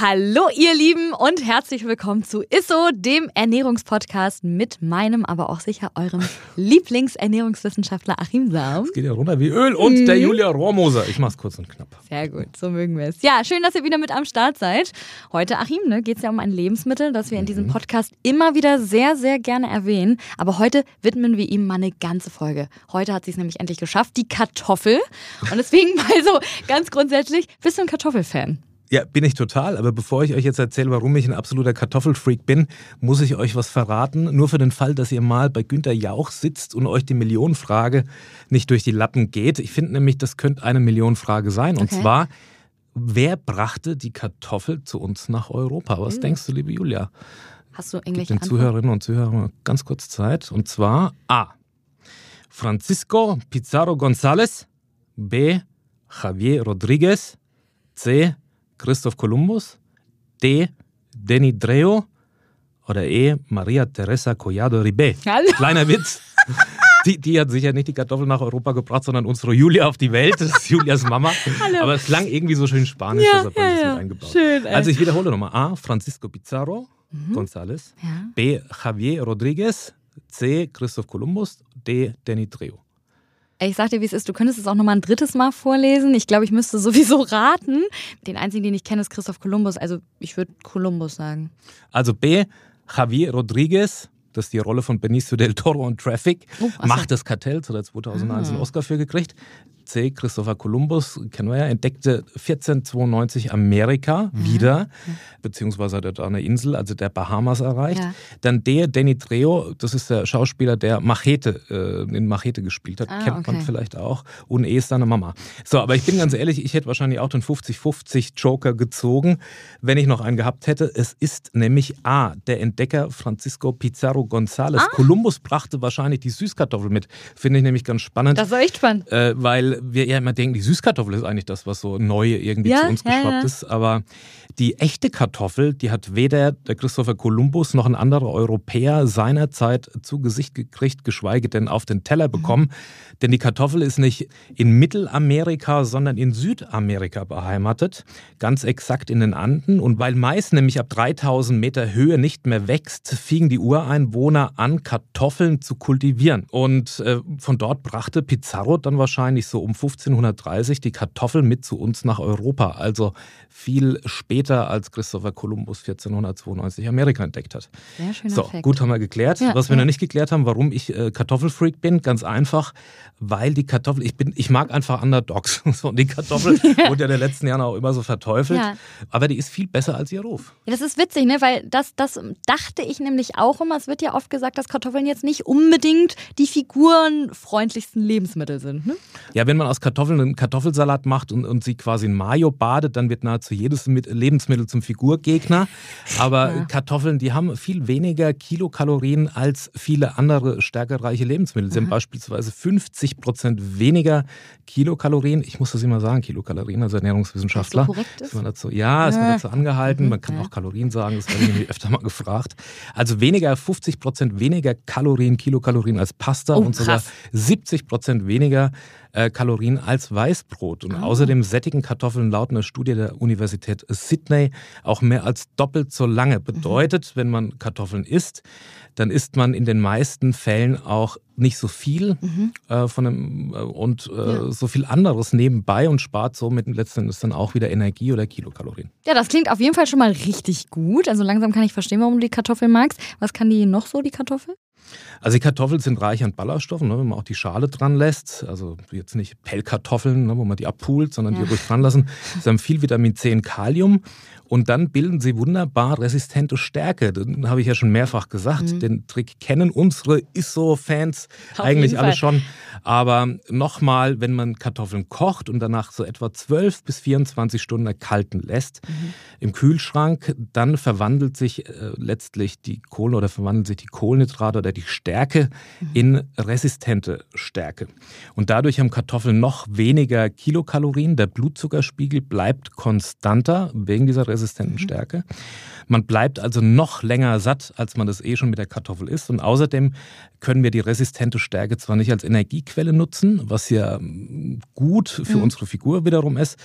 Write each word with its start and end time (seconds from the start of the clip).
Hallo 0.00 0.42
ihr 0.54 0.76
Lieben 0.76 1.12
und 1.12 1.44
herzlich 1.44 1.84
willkommen 1.84 2.22
zu 2.22 2.44
ISSO, 2.44 2.90
dem 2.94 3.28
Ernährungspodcast 3.34 4.44
mit 4.44 4.80
meinem, 4.80 5.24
aber 5.24 5.50
auch 5.50 5.58
sicher 5.58 5.90
eurem 5.96 6.22
Lieblingsernährungswissenschaftler 6.56 8.14
Achim 8.20 8.48
Saum. 8.52 8.84
Es 8.84 8.92
geht 8.92 9.06
ja 9.06 9.10
runter 9.10 9.40
wie 9.40 9.48
Öl 9.48 9.74
und 9.74 9.94
mhm. 9.94 10.06
der 10.06 10.16
Julia 10.16 10.46
Rohrmoser. 10.50 11.08
Ich 11.08 11.18
mach's 11.18 11.36
kurz 11.36 11.58
und 11.58 11.68
knapp. 11.68 11.88
Sehr 12.08 12.28
gut, 12.28 12.56
so 12.56 12.70
mögen 12.70 12.96
wir 12.96 13.08
es. 13.08 13.22
Ja, 13.22 13.42
schön, 13.42 13.60
dass 13.60 13.74
ihr 13.74 13.82
wieder 13.82 13.98
mit 13.98 14.12
am 14.12 14.24
Start 14.24 14.56
seid. 14.56 14.92
Heute, 15.32 15.58
Achim, 15.58 15.80
ne, 15.88 16.00
geht 16.00 16.18
es 16.18 16.22
ja 16.22 16.30
um 16.30 16.38
ein 16.38 16.52
Lebensmittel, 16.52 17.12
das 17.12 17.32
wir 17.32 17.40
in 17.40 17.46
diesem 17.46 17.64
mhm. 17.64 17.70
Podcast 17.70 18.12
immer 18.22 18.54
wieder 18.54 18.78
sehr, 18.78 19.16
sehr 19.16 19.40
gerne 19.40 19.68
erwähnen. 19.68 20.18
Aber 20.36 20.60
heute 20.60 20.84
widmen 21.02 21.36
wir 21.36 21.50
ihm 21.50 21.66
mal 21.66 21.74
eine 21.74 21.90
ganze 21.90 22.30
Folge. 22.30 22.68
Heute 22.92 23.12
hat 23.14 23.24
sie 23.24 23.32
es 23.32 23.36
nämlich 23.36 23.58
endlich 23.58 23.78
geschafft, 23.78 24.16
die 24.16 24.28
Kartoffel. 24.28 25.00
Und 25.50 25.56
deswegen 25.56 25.92
mal 25.96 26.22
so 26.22 26.38
ganz 26.68 26.92
grundsätzlich, 26.92 27.48
bist 27.60 27.78
du 27.78 27.82
ein 27.82 27.88
Kartoffelfan? 27.88 28.62
Ja, 28.90 29.04
bin 29.04 29.24
ich 29.24 29.34
total. 29.34 29.76
Aber 29.76 29.92
bevor 29.92 30.24
ich 30.24 30.34
euch 30.34 30.44
jetzt 30.44 30.58
erzähle, 30.58 30.90
warum 30.90 31.14
ich 31.16 31.26
ein 31.26 31.34
absoluter 31.34 31.74
Kartoffelfreak 31.74 32.46
bin, 32.46 32.68
muss 33.00 33.20
ich 33.20 33.36
euch 33.36 33.54
was 33.54 33.68
verraten. 33.68 34.34
Nur 34.34 34.48
für 34.48 34.58
den 34.58 34.70
Fall, 34.70 34.94
dass 34.94 35.12
ihr 35.12 35.20
mal 35.20 35.50
bei 35.50 35.62
Günter 35.62 35.92
Jauch 35.92 36.30
sitzt 36.30 36.74
und 36.74 36.86
euch 36.86 37.04
die 37.04 37.14
Millionenfrage 37.14 38.04
nicht 38.48 38.70
durch 38.70 38.84
die 38.84 38.90
Lappen 38.90 39.30
geht. 39.30 39.58
Ich 39.58 39.72
finde 39.72 39.92
nämlich, 39.92 40.16
das 40.16 40.36
könnte 40.36 40.62
eine 40.62 40.80
Millionenfrage 40.80 41.50
sein. 41.50 41.76
Und 41.76 41.92
okay. 41.92 42.00
zwar, 42.00 42.28
wer 42.94 43.36
brachte 43.36 43.96
die 43.96 44.12
Kartoffel 44.12 44.82
zu 44.84 45.00
uns 45.00 45.28
nach 45.28 45.50
Europa? 45.50 46.00
Was 46.00 46.16
mhm. 46.16 46.20
denkst 46.22 46.46
du, 46.46 46.52
liebe 46.52 46.72
Julia? 46.72 47.10
Hast 47.72 47.92
du 47.92 47.98
irgendwelche 47.98 48.34
Den 48.34 48.42
Zuhörerinnen 48.42 48.90
und 48.90 49.02
Zuhörern 49.02 49.52
ganz 49.64 49.84
kurz 49.84 50.08
Zeit. 50.08 50.50
Und 50.50 50.66
zwar 50.66 51.12
A. 51.28 51.48
Francisco 52.48 53.38
Pizarro 53.50 53.92
González. 53.92 54.66
B. 55.16 55.60
Javier 56.22 56.62
Rodríguez. 56.62 57.34
C. 57.94 58.34
Christoph 58.78 59.16
Kolumbus, 59.16 59.78
D. 60.42 60.68
Denny 61.12 61.52
Dreo 61.58 62.04
oder 62.86 63.04
E. 63.04 63.36
Maria 63.48 63.84
Teresa 63.84 64.34
Collado 64.34 64.80
Ribé. 64.80 65.16
Hallo. 65.26 65.52
Kleiner 65.56 65.86
Witz. 65.86 66.20
Die, 67.04 67.18
die, 67.18 67.38
hat 67.38 67.50
sicher 67.50 67.72
nicht 67.72 67.88
die 67.88 67.94
Kartoffel 67.94 68.26
nach 68.26 68.40
Europa 68.40 68.72
gebracht, 68.72 69.04
sondern 69.04 69.24
unsere 69.24 69.52
Julia 69.52 69.86
auf 69.86 69.96
die 69.96 70.10
Welt. 70.10 70.34
Das 70.38 70.50
ist 70.50 70.68
Julias 70.68 71.04
Mama. 71.04 71.30
Hallo. 71.60 71.82
Aber 71.82 71.94
es 71.94 72.04
klang 72.06 72.26
irgendwie 72.26 72.54
so 72.54 72.66
schön 72.66 72.86
spanisch, 72.86 73.24
ja, 73.24 73.44
deshalb 73.44 73.56
habe 73.56 73.74
ich 73.74 73.80
ja, 73.80 73.90
mit 73.90 74.00
eingebaut. 74.00 74.30
Schön, 74.32 74.66
also 74.66 74.90
ich 74.90 74.98
wiederhole 74.98 75.30
nochmal. 75.30 75.50
A. 75.52 75.76
Francisco 75.76 76.28
Pizarro 76.28 76.88
mhm. 77.10 77.36
González. 77.36 77.94
Ja. 78.02 78.08
B. 78.34 78.60
Javier 78.84 79.22
Rodríguez. 79.22 79.92
C. 80.28 80.68
Christoph 80.72 81.06
Kolumbus. 81.06 81.58
D. 81.86 82.14
Denny 82.26 82.48
Dreo. 82.48 82.80
Ich 83.60 83.76
sag 83.76 83.90
dir, 83.90 84.00
wie 84.00 84.04
es 84.04 84.12
ist, 84.12 84.28
du 84.28 84.32
könntest 84.32 84.58
es 84.58 84.66
auch 84.66 84.74
nochmal 84.74 84.96
ein 84.96 85.00
drittes 85.00 85.34
Mal 85.34 85.50
vorlesen. 85.50 86.14
Ich 86.14 86.26
glaube, 86.26 86.44
ich 86.44 86.52
müsste 86.52 86.78
sowieso 86.78 87.22
raten. 87.22 87.82
Den 88.26 88.36
einzigen, 88.36 88.62
den 88.64 88.74
ich 88.74 88.84
kenne, 88.84 89.00
ist 89.00 89.10
Christoph 89.10 89.40
Kolumbus. 89.40 89.76
Also 89.76 89.98
ich 90.20 90.36
würde 90.36 90.52
Kolumbus 90.62 91.16
sagen. 91.16 91.50
Also 91.90 92.14
B, 92.14 92.44
Javier 92.96 93.32
Rodriguez, 93.32 94.08
das 94.32 94.46
ist 94.46 94.52
die 94.52 94.58
Rolle 94.58 94.82
von 94.82 95.00
Benicio 95.00 95.36
del 95.36 95.54
Toro 95.54 95.86
und 95.86 96.00
Traffic, 96.00 96.46
oh, 96.60 96.70
Macht 96.86 97.10
das 97.10 97.24
Kartell, 97.24 97.56
hat 97.56 97.70
er 97.70 97.82
2001 97.82 98.48
ah. 98.48 98.50
einen 98.52 98.60
Oscar 98.60 98.82
für 98.82 98.96
gekriegt. 98.96 99.34
C. 99.88 100.10
Christopher 100.10 100.54
Columbus, 100.54 101.18
kennen 101.30 101.48
wir 101.48 101.56
ja, 101.56 101.66
entdeckte 101.66 102.24
1492 102.34 103.52
Amerika 103.52 104.30
mhm. 104.32 104.44
wieder, 104.44 104.88
beziehungsweise 105.42 105.96
hat 105.96 106.04
er 106.04 106.12
da 106.12 106.26
eine 106.26 106.42
Insel, 106.42 106.76
also 106.76 106.94
der 106.94 107.08
Bahamas 107.08 107.60
erreicht. 107.60 108.00
Ja. 108.00 108.14
Dann 108.42 108.62
der 108.62 108.86
Danny 108.86 109.16
Trejo, 109.16 109.72
das 109.78 109.94
ist 109.94 110.10
der 110.10 110.26
Schauspieler, 110.26 110.76
der 110.76 111.00
Machete, 111.00 111.60
äh, 111.70 112.16
in 112.16 112.26
Machete 112.26 112.62
gespielt 112.62 113.00
hat, 113.00 113.08
ah, 113.10 113.22
kennt 113.24 113.38
okay. 113.38 113.52
man 113.52 113.62
vielleicht 113.62 113.96
auch. 113.96 114.24
Und 114.46 114.64
E 114.64 114.76
ist 114.76 114.88
seine 114.88 115.06
Mama. 115.06 115.34
So, 115.64 115.80
aber 115.80 115.94
ich 115.94 116.04
bin 116.04 116.18
ganz 116.18 116.32
ehrlich, 116.34 116.64
ich 116.64 116.74
hätte 116.74 116.86
wahrscheinlich 116.86 117.18
auch 117.18 117.30
den 117.30 117.42
50-50 117.42 118.32
Joker 118.36 118.74
gezogen, 118.74 119.38
wenn 119.80 119.96
ich 119.96 120.06
noch 120.06 120.20
einen 120.20 120.36
gehabt 120.36 120.66
hätte. 120.66 120.90
Es 120.94 121.16
ist 121.18 121.54
nämlich 121.54 121.94
A, 122.02 122.34
der 122.46 122.60
Entdecker 122.60 123.10
Francisco 123.10 123.72
Pizarro 123.72 124.22
González. 124.22 124.80
Ah. 124.80 124.88
Kolumbus 124.92 125.38
brachte 125.38 125.80
wahrscheinlich 125.80 126.20
die 126.20 126.30
Süßkartoffel 126.30 126.90
mit. 126.90 127.08
Finde 127.34 127.60
ich 127.60 127.62
nämlich 127.62 127.84
ganz 127.84 128.02
spannend. 128.02 128.36
Das 128.36 128.50
war 128.50 128.60
echt 128.60 128.76
spannend. 128.76 129.10
Äh, 129.10 129.32
weil 129.36 129.77
wir 129.82 130.06
ja 130.06 130.18
immer 130.18 130.32
denken, 130.32 130.54
die 130.54 130.60
Süßkartoffel 130.60 131.14
ist 131.14 131.24
eigentlich 131.24 131.44
das, 131.44 131.66
was 131.66 131.80
so 131.80 131.98
neu 131.98 132.28
irgendwie 132.28 132.70
ja, 132.70 132.82
zu 132.82 132.88
uns 132.88 133.02
ja, 133.04 133.10
geschwappt 133.10 133.32
ja. 133.32 133.42
ist. 133.42 133.64
Aber 133.64 134.02
die 134.58 134.78
echte 134.78 135.10
Kartoffel, 135.10 135.74
die 135.74 135.90
hat 135.90 136.14
weder 136.14 136.52
der 136.52 136.74
Christopher 136.74 137.14
Columbus 137.14 137.74
noch 137.74 137.86
ein 137.86 137.94
anderer 137.94 138.28
Europäer 138.28 139.06
seinerzeit 139.06 139.90
zu 140.02 140.20
Gesicht 140.20 140.54
gekriegt, 140.54 141.04
geschweige 141.04 141.48
denn 141.48 141.68
auf 141.68 141.86
den 141.86 142.02
Teller 142.02 142.28
bekommen. 142.28 142.64
Mhm. 142.64 143.18
Denn 143.22 143.30
die 143.30 143.38
Kartoffel 143.38 143.82
ist 143.82 143.98
nicht 143.98 144.28
in 144.54 144.72
Mittelamerika, 144.72 145.84
sondern 145.84 146.16
in 146.16 146.32
Südamerika 146.32 147.24
beheimatet, 147.24 148.04
ganz 148.38 148.64
exakt 148.64 149.10
in 149.10 149.20
den 149.20 149.34
Anden. 149.34 149.80
Und 149.80 149.98
weil 149.98 150.14
Mais 150.14 150.52
nämlich 150.52 150.78
ab 150.80 150.88
3000 150.88 151.58
Meter 151.58 151.92
Höhe 151.92 152.18
nicht 152.18 152.46
mehr 152.46 152.68
wächst, 152.68 153.14
fingen 153.14 153.48
die 153.48 153.58
Ureinwohner 153.58 154.52
an, 154.56 154.82
Kartoffeln 154.82 155.60
zu 155.60 155.74
kultivieren. 155.74 156.46
Und 156.50 157.00
äh, 157.00 157.18
von 157.38 157.58
dort 157.58 157.82
brachte 157.82 158.22
Pizarro 158.22 158.76
dann 158.76 158.98
wahrscheinlich 158.98 159.46
so 159.46 159.60
um 159.68 159.74
1530 159.74 160.80
die 160.80 160.92
Kartoffel 160.92 161.42
mit 161.42 161.62
zu 161.62 161.78
uns 161.78 162.04
nach 162.04 162.18
Europa. 162.18 162.70
Also 162.70 163.12
viel 163.50 164.00
später 164.06 164.70
als 164.70 164.90
Christopher 164.90 165.32
Columbus 165.32 165.80
1492 165.80 166.88
Amerika 166.88 167.22
entdeckt 167.22 167.54
hat. 167.54 167.68
Sehr. 167.98 168.30
So, 168.30 168.44
Effekt. 168.44 168.62
gut 168.62 168.80
haben 168.80 168.88
wir 168.88 168.98
geklärt. 168.98 169.40
Ja, 169.40 169.54
Was 169.54 169.68
wir 169.68 169.76
ja. 169.76 169.82
noch 169.82 169.86
nicht 169.86 170.00
geklärt 170.00 170.32
haben, 170.32 170.46
warum 170.46 170.72
ich 170.72 170.94
äh, 170.96 171.10
Kartoffelfreak 171.10 171.82
bin, 171.82 172.00
ganz 172.00 172.24
einfach, 172.24 172.72
weil 173.20 173.52
die 173.52 173.66
Kartoffel, 173.66 174.04
ich 174.04 174.16
bin, 174.16 174.32
ich 174.36 174.48
mag 174.48 174.70
einfach 174.70 175.02
Underdogs. 175.02 175.62
und 175.82 175.98
die 175.98 176.06
Kartoffel 176.06 176.58
wurde 176.62 177.00
ja 177.00 177.04
in 177.04 177.10
den 177.10 177.20
letzten 177.20 177.46
Jahren 177.46 177.60
auch 177.60 177.74
immer 177.74 177.92
so 177.92 178.02
verteufelt. 178.02 178.60
Ja. 178.60 178.74
Aber 179.10 179.28
die 179.28 179.36
ist 179.36 179.50
viel 179.50 179.66
besser 179.66 179.96
als 179.96 180.10
ihr 180.12 180.22
Ruf. 180.22 180.54
Ja, 180.64 180.72
das 180.72 180.80
ist 180.80 180.96
witzig, 180.96 181.26
ne? 181.26 181.36
Weil 181.40 181.62
das, 181.68 181.94
das 181.94 182.18
dachte 182.46 182.80
ich 182.82 183.00
nämlich 183.00 183.36
auch 183.36 183.60
immer. 183.60 183.76
Es 183.76 183.86
wird 183.86 184.00
ja 184.00 184.14
oft 184.14 184.30
gesagt, 184.30 184.56
dass 184.56 184.68
Kartoffeln 184.68 185.04
jetzt 185.04 185.24
nicht 185.24 185.44
unbedingt 185.44 186.16
die 186.38 186.46
figurenfreundlichsten 186.46 188.02
Lebensmittel 188.02 188.60
sind. 188.60 188.86
Ne? 188.86 188.96
Ja, 189.34 189.46
wenn 189.46 189.57
man 189.58 189.66
aus 189.66 189.80
Kartoffeln 189.80 190.20
einen 190.20 190.36
Kartoffelsalat 190.36 191.06
macht 191.06 191.32
und, 191.32 191.44
und 191.44 191.64
sie 191.64 191.74
quasi 191.74 192.06
in 192.06 192.14
Mayo 192.14 192.50
badet, 192.50 192.96
dann 192.96 193.10
wird 193.10 193.24
nahezu 193.24 193.54
jedes 193.54 193.86
Lebensmittel 193.86 194.66
zum 194.66 194.82
Figurgegner. 194.82 195.68
Aber 196.18 196.54
ja. 196.54 196.64
Kartoffeln, 196.64 197.18
die 197.18 197.32
haben 197.32 197.56
viel 197.56 197.86
weniger 197.86 198.32
Kilokalorien 198.32 199.28
als 199.28 199.70
viele 199.76 200.18
andere 200.18 200.62
stärkereiche 200.62 201.24
Lebensmittel. 201.24 201.70
Sie 201.70 201.78
Aha. 201.78 201.84
haben 201.84 201.90
beispielsweise 201.90 202.50
50 202.52 203.08
50 203.08 203.20
Prozent 203.20 203.78
weniger 203.78 204.24
Kilokalorien. 204.66 205.42
Ich 205.42 205.58
muss 205.60 205.72
das 205.72 205.82
immer 205.82 206.00
sagen, 206.00 206.20
Kilokalorien 206.20 206.82
als 206.82 206.92
Ernährungswissenschaftler. 206.92 207.82
Ist, 207.82 207.86
korrekt 207.86 208.20
ist? 208.20 208.28
ist 208.28 208.34
man 208.34 208.44
dazu, 208.44 208.70
ja, 208.70 209.08
ist 209.08 209.16
man 209.16 209.32
dazu 209.32 209.48
angehalten. 209.48 210.08
Man 210.08 210.20
kann 210.20 210.38
auch 210.38 210.50
Kalorien 210.50 210.90
sagen, 210.90 211.16
das 211.16 211.28
werde 211.28 211.62
ich 211.62 211.70
öfter 211.70 211.90
mal 211.90 211.98
gefragt. 211.98 212.54
Also 212.94 213.20
weniger, 213.20 213.56
50 213.56 214.00
Prozent 214.00 214.40
weniger 214.40 214.74
Kalorien, 214.74 215.36
Kilokalorien 215.36 215.98
als 215.98 216.12
Pasta 216.12 216.54
oh, 216.54 216.60
und 216.60 216.76
sogar 216.76 217.02
70 217.32 217.86
Prozent 217.86 218.26
weniger 218.26 218.72
äh, 219.12 219.30
Kalorien 219.30 219.78
als 219.78 220.12
Weißbrot. 220.14 220.84
Und 220.84 220.94
oh. 220.94 220.98
außerdem 220.98 221.42
sättigen 221.42 221.82
Kartoffeln 221.82 222.30
laut 222.30 222.50
einer 222.50 222.62
Studie 222.62 222.94
der 222.94 223.20
Universität 223.20 223.84
Sydney 223.88 224.50
auch 224.82 225.02
mehr 225.02 225.24
als 225.24 225.44
doppelt 225.56 225.92
so 225.92 226.06
lange. 226.06 226.40
Bedeutet, 226.40 227.12
mhm. 227.14 227.20
wenn 227.20 227.30
man 227.30 227.58
Kartoffeln 227.58 228.04
isst, 228.04 228.42
dann 228.94 229.10
isst 229.10 229.36
man 229.36 229.54
in 229.54 229.64
den 229.64 229.80
meisten 229.80 230.32
Fällen 230.32 230.76
auch 230.76 231.16
nicht 231.36 231.56
so 231.56 231.68
viel 231.68 232.18
mhm. 232.20 232.52
äh, 232.68 232.88
von 232.88 233.04
dem, 233.04 233.54
äh, 233.54 233.58
und 233.58 234.10
äh, 234.12 234.16
ja. 234.16 234.50
so 234.50 234.66
viel 234.66 234.84
anderes 234.84 235.32
nebenbei 235.32 235.88
und 235.88 236.00
spart 236.00 236.36
somit 236.36 236.66
letztendlich 236.66 237.18
dann 237.18 237.32
auch 237.32 237.54
wieder 237.54 237.70
Energie 237.70 238.12
oder 238.12 238.26
Kilokalorien. 238.26 238.90
Ja, 239.06 239.14
das 239.14 239.28
klingt 239.28 239.50
auf 239.50 239.60
jeden 239.60 239.74
Fall 239.74 239.86
schon 239.86 240.00
mal 240.00 240.10
richtig 240.10 240.70
gut. 240.70 241.08
Also 241.08 241.22
langsam 241.22 241.52
kann 241.52 241.62
ich 241.62 241.72
verstehen, 241.72 242.00
warum 242.00 242.14
du 242.14 242.20
die 242.20 242.28
Kartoffel 242.28 242.68
magst. 242.68 243.00
Was 243.20 243.32
kann 243.32 243.50
die 243.50 243.66
noch 243.66 243.86
so, 243.86 244.02
die 244.02 244.10
Kartoffel? 244.10 244.56
Also 245.20 245.36
die 245.36 245.40
Kartoffeln 245.40 245.80
sind 245.80 246.00
reich 246.00 246.22
an 246.24 246.34
Ballaststoffen, 246.34 246.88
ne, 246.88 246.98
wenn 246.98 247.08
man 247.08 247.18
auch 247.18 247.24
die 247.24 247.34
Schale 247.34 247.68
dran 247.68 247.96
lässt. 247.96 248.44
Also 248.46 248.76
jetzt 248.92 249.14
nicht 249.16 249.42
Pellkartoffeln, 249.42 250.26
ne, 250.26 250.36
wo 250.36 250.44
man 250.44 250.56
die 250.56 250.66
abpult, 250.66 251.14
sondern 251.14 251.34
ja. 251.34 251.42
die 251.42 251.48
ruhig 251.48 251.60
dran 251.66 251.82
lassen. 251.82 252.08
Sie 252.40 252.48
haben 252.48 252.58
viel 252.58 252.82
Vitamin 252.82 253.16
C 253.16 253.32
und 253.32 253.42
Kalium 253.42 254.02
und 254.48 254.68
dann 254.70 254.90
bilden 254.90 255.20
sie 255.20 255.36
wunderbar 255.36 255.98
resistente 255.98 256.56
Stärke. 256.56 257.12
Den 257.12 257.48
habe 257.48 257.60
ich 257.60 257.66
ja 257.66 257.74
schon 257.74 257.90
mehrfach 257.90 258.28
gesagt. 258.28 258.72
Mhm. 258.72 258.80
Den 258.80 259.06
Trick 259.06 259.40
kennen 259.40 259.70
unsere 259.70 260.22
ISO-Fans 260.32 261.28
eigentlich 261.58 261.98
alle 261.98 262.14
schon. 262.14 262.42
Aber 262.82 263.28
nochmal, 263.50 264.20
wenn 264.20 264.32
man 264.32 264.54
Kartoffeln 264.54 265.08
kocht 265.08 265.50
und 265.50 265.60
danach 265.60 265.92
so 265.92 266.04
etwa 266.04 266.32
12 266.32 266.82
bis 266.84 267.00
24 267.00 267.60
Stunden 267.60 267.86
erkalten 267.86 268.40
lässt 268.40 268.80
mhm. 268.88 269.12
im 269.40 269.52
Kühlschrank, 269.52 270.34
dann 270.52 270.78
verwandelt 270.78 271.36
sich 271.36 271.68
äh, 271.68 271.92
letztlich 271.96 272.60
die 272.60 272.80
Kohle 272.80 273.18
oder 273.18 273.28
verwandelt 273.28 273.66
sich 273.66 273.76
die 273.76 273.86
Kohlenhydrate 273.86 274.58
oder 274.58 274.67
oder 274.68 274.72
die 274.72 274.82
Stärke 274.82 275.48
in 275.94 276.24
resistente 276.36 277.24
Stärke. 277.34 277.88
Und 278.34 278.50
dadurch 278.50 278.78
haben 278.78 278.90
Kartoffeln 278.90 279.40
noch 279.40 279.66
weniger 279.70 280.28
Kilokalorien. 280.28 281.16
Der 281.16 281.26
Blutzuckerspiegel 281.26 282.20
bleibt 282.20 282.76
konstanter 282.76 283.70
wegen 283.72 284.06
dieser 284.06 284.28
resistenten 284.28 284.74
mhm. 284.74 284.80
Stärke. 284.80 285.24
Man 285.86 286.04
bleibt 286.04 286.38
also 286.38 286.60
noch 286.60 287.02
länger 287.02 287.40
satt, 287.40 287.72
als 287.76 287.96
man 287.96 288.06
das 288.06 288.22
eh 288.22 288.36
schon 288.36 288.50
mit 288.50 288.58
der 288.58 288.66
Kartoffel 288.66 289.08
ist. 289.08 289.30
Und 289.30 289.40
außerdem 289.40 289.94
können 290.40 290.62
wir 290.62 290.70
die 290.70 290.80
resistente 290.80 291.38
Stärke 291.38 291.78
zwar 291.78 291.96
nicht 291.96 292.12
als 292.12 292.24
Energiequelle 292.24 292.92
nutzen, 292.92 293.40
was 293.44 293.70
ja 293.70 293.96
ähm, 293.96 294.60
gut 294.74 295.08
für 295.08 295.38
mhm. 295.38 295.44
unsere 295.44 295.66
Figur 295.66 296.04
wiederum 296.04 296.36
ist, 296.36 296.58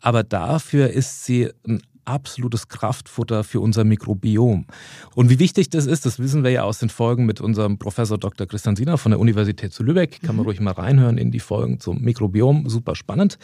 aber 0.00 0.22
dafür 0.22 0.88
ist 0.88 1.24
sie 1.24 1.50
ein 1.68 1.82
absolutes 2.10 2.68
Kraftfutter 2.68 3.44
für 3.44 3.60
unser 3.60 3.84
Mikrobiom. 3.84 4.66
Und 5.14 5.30
wie 5.30 5.38
wichtig 5.38 5.70
das 5.70 5.86
ist, 5.86 6.04
das 6.06 6.18
wissen 6.18 6.42
wir 6.42 6.50
ja 6.50 6.64
aus 6.64 6.78
den 6.78 6.88
Folgen 6.88 7.24
mit 7.24 7.40
unserem 7.40 7.78
Professor 7.78 8.18
Dr. 8.18 8.46
Christian 8.46 8.76
Siener 8.76 8.98
von 8.98 9.10
der 9.10 9.20
Universität 9.20 9.72
zu 9.72 9.82
Lübeck. 9.82 10.20
Kann 10.20 10.36
man 10.36 10.44
mhm. 10.44 10.48
ruhig 10.48 10.60
mal 10.60 10.72
reinhören 10.72 11.18
in 11.18 11.30
die 11.30 11.40
Folgen 11.40 11.78
zum 11.78 12.00
Mikrobiom. 12.00 12.68
Super 12.68 12.96
spannend. 12.96 13.38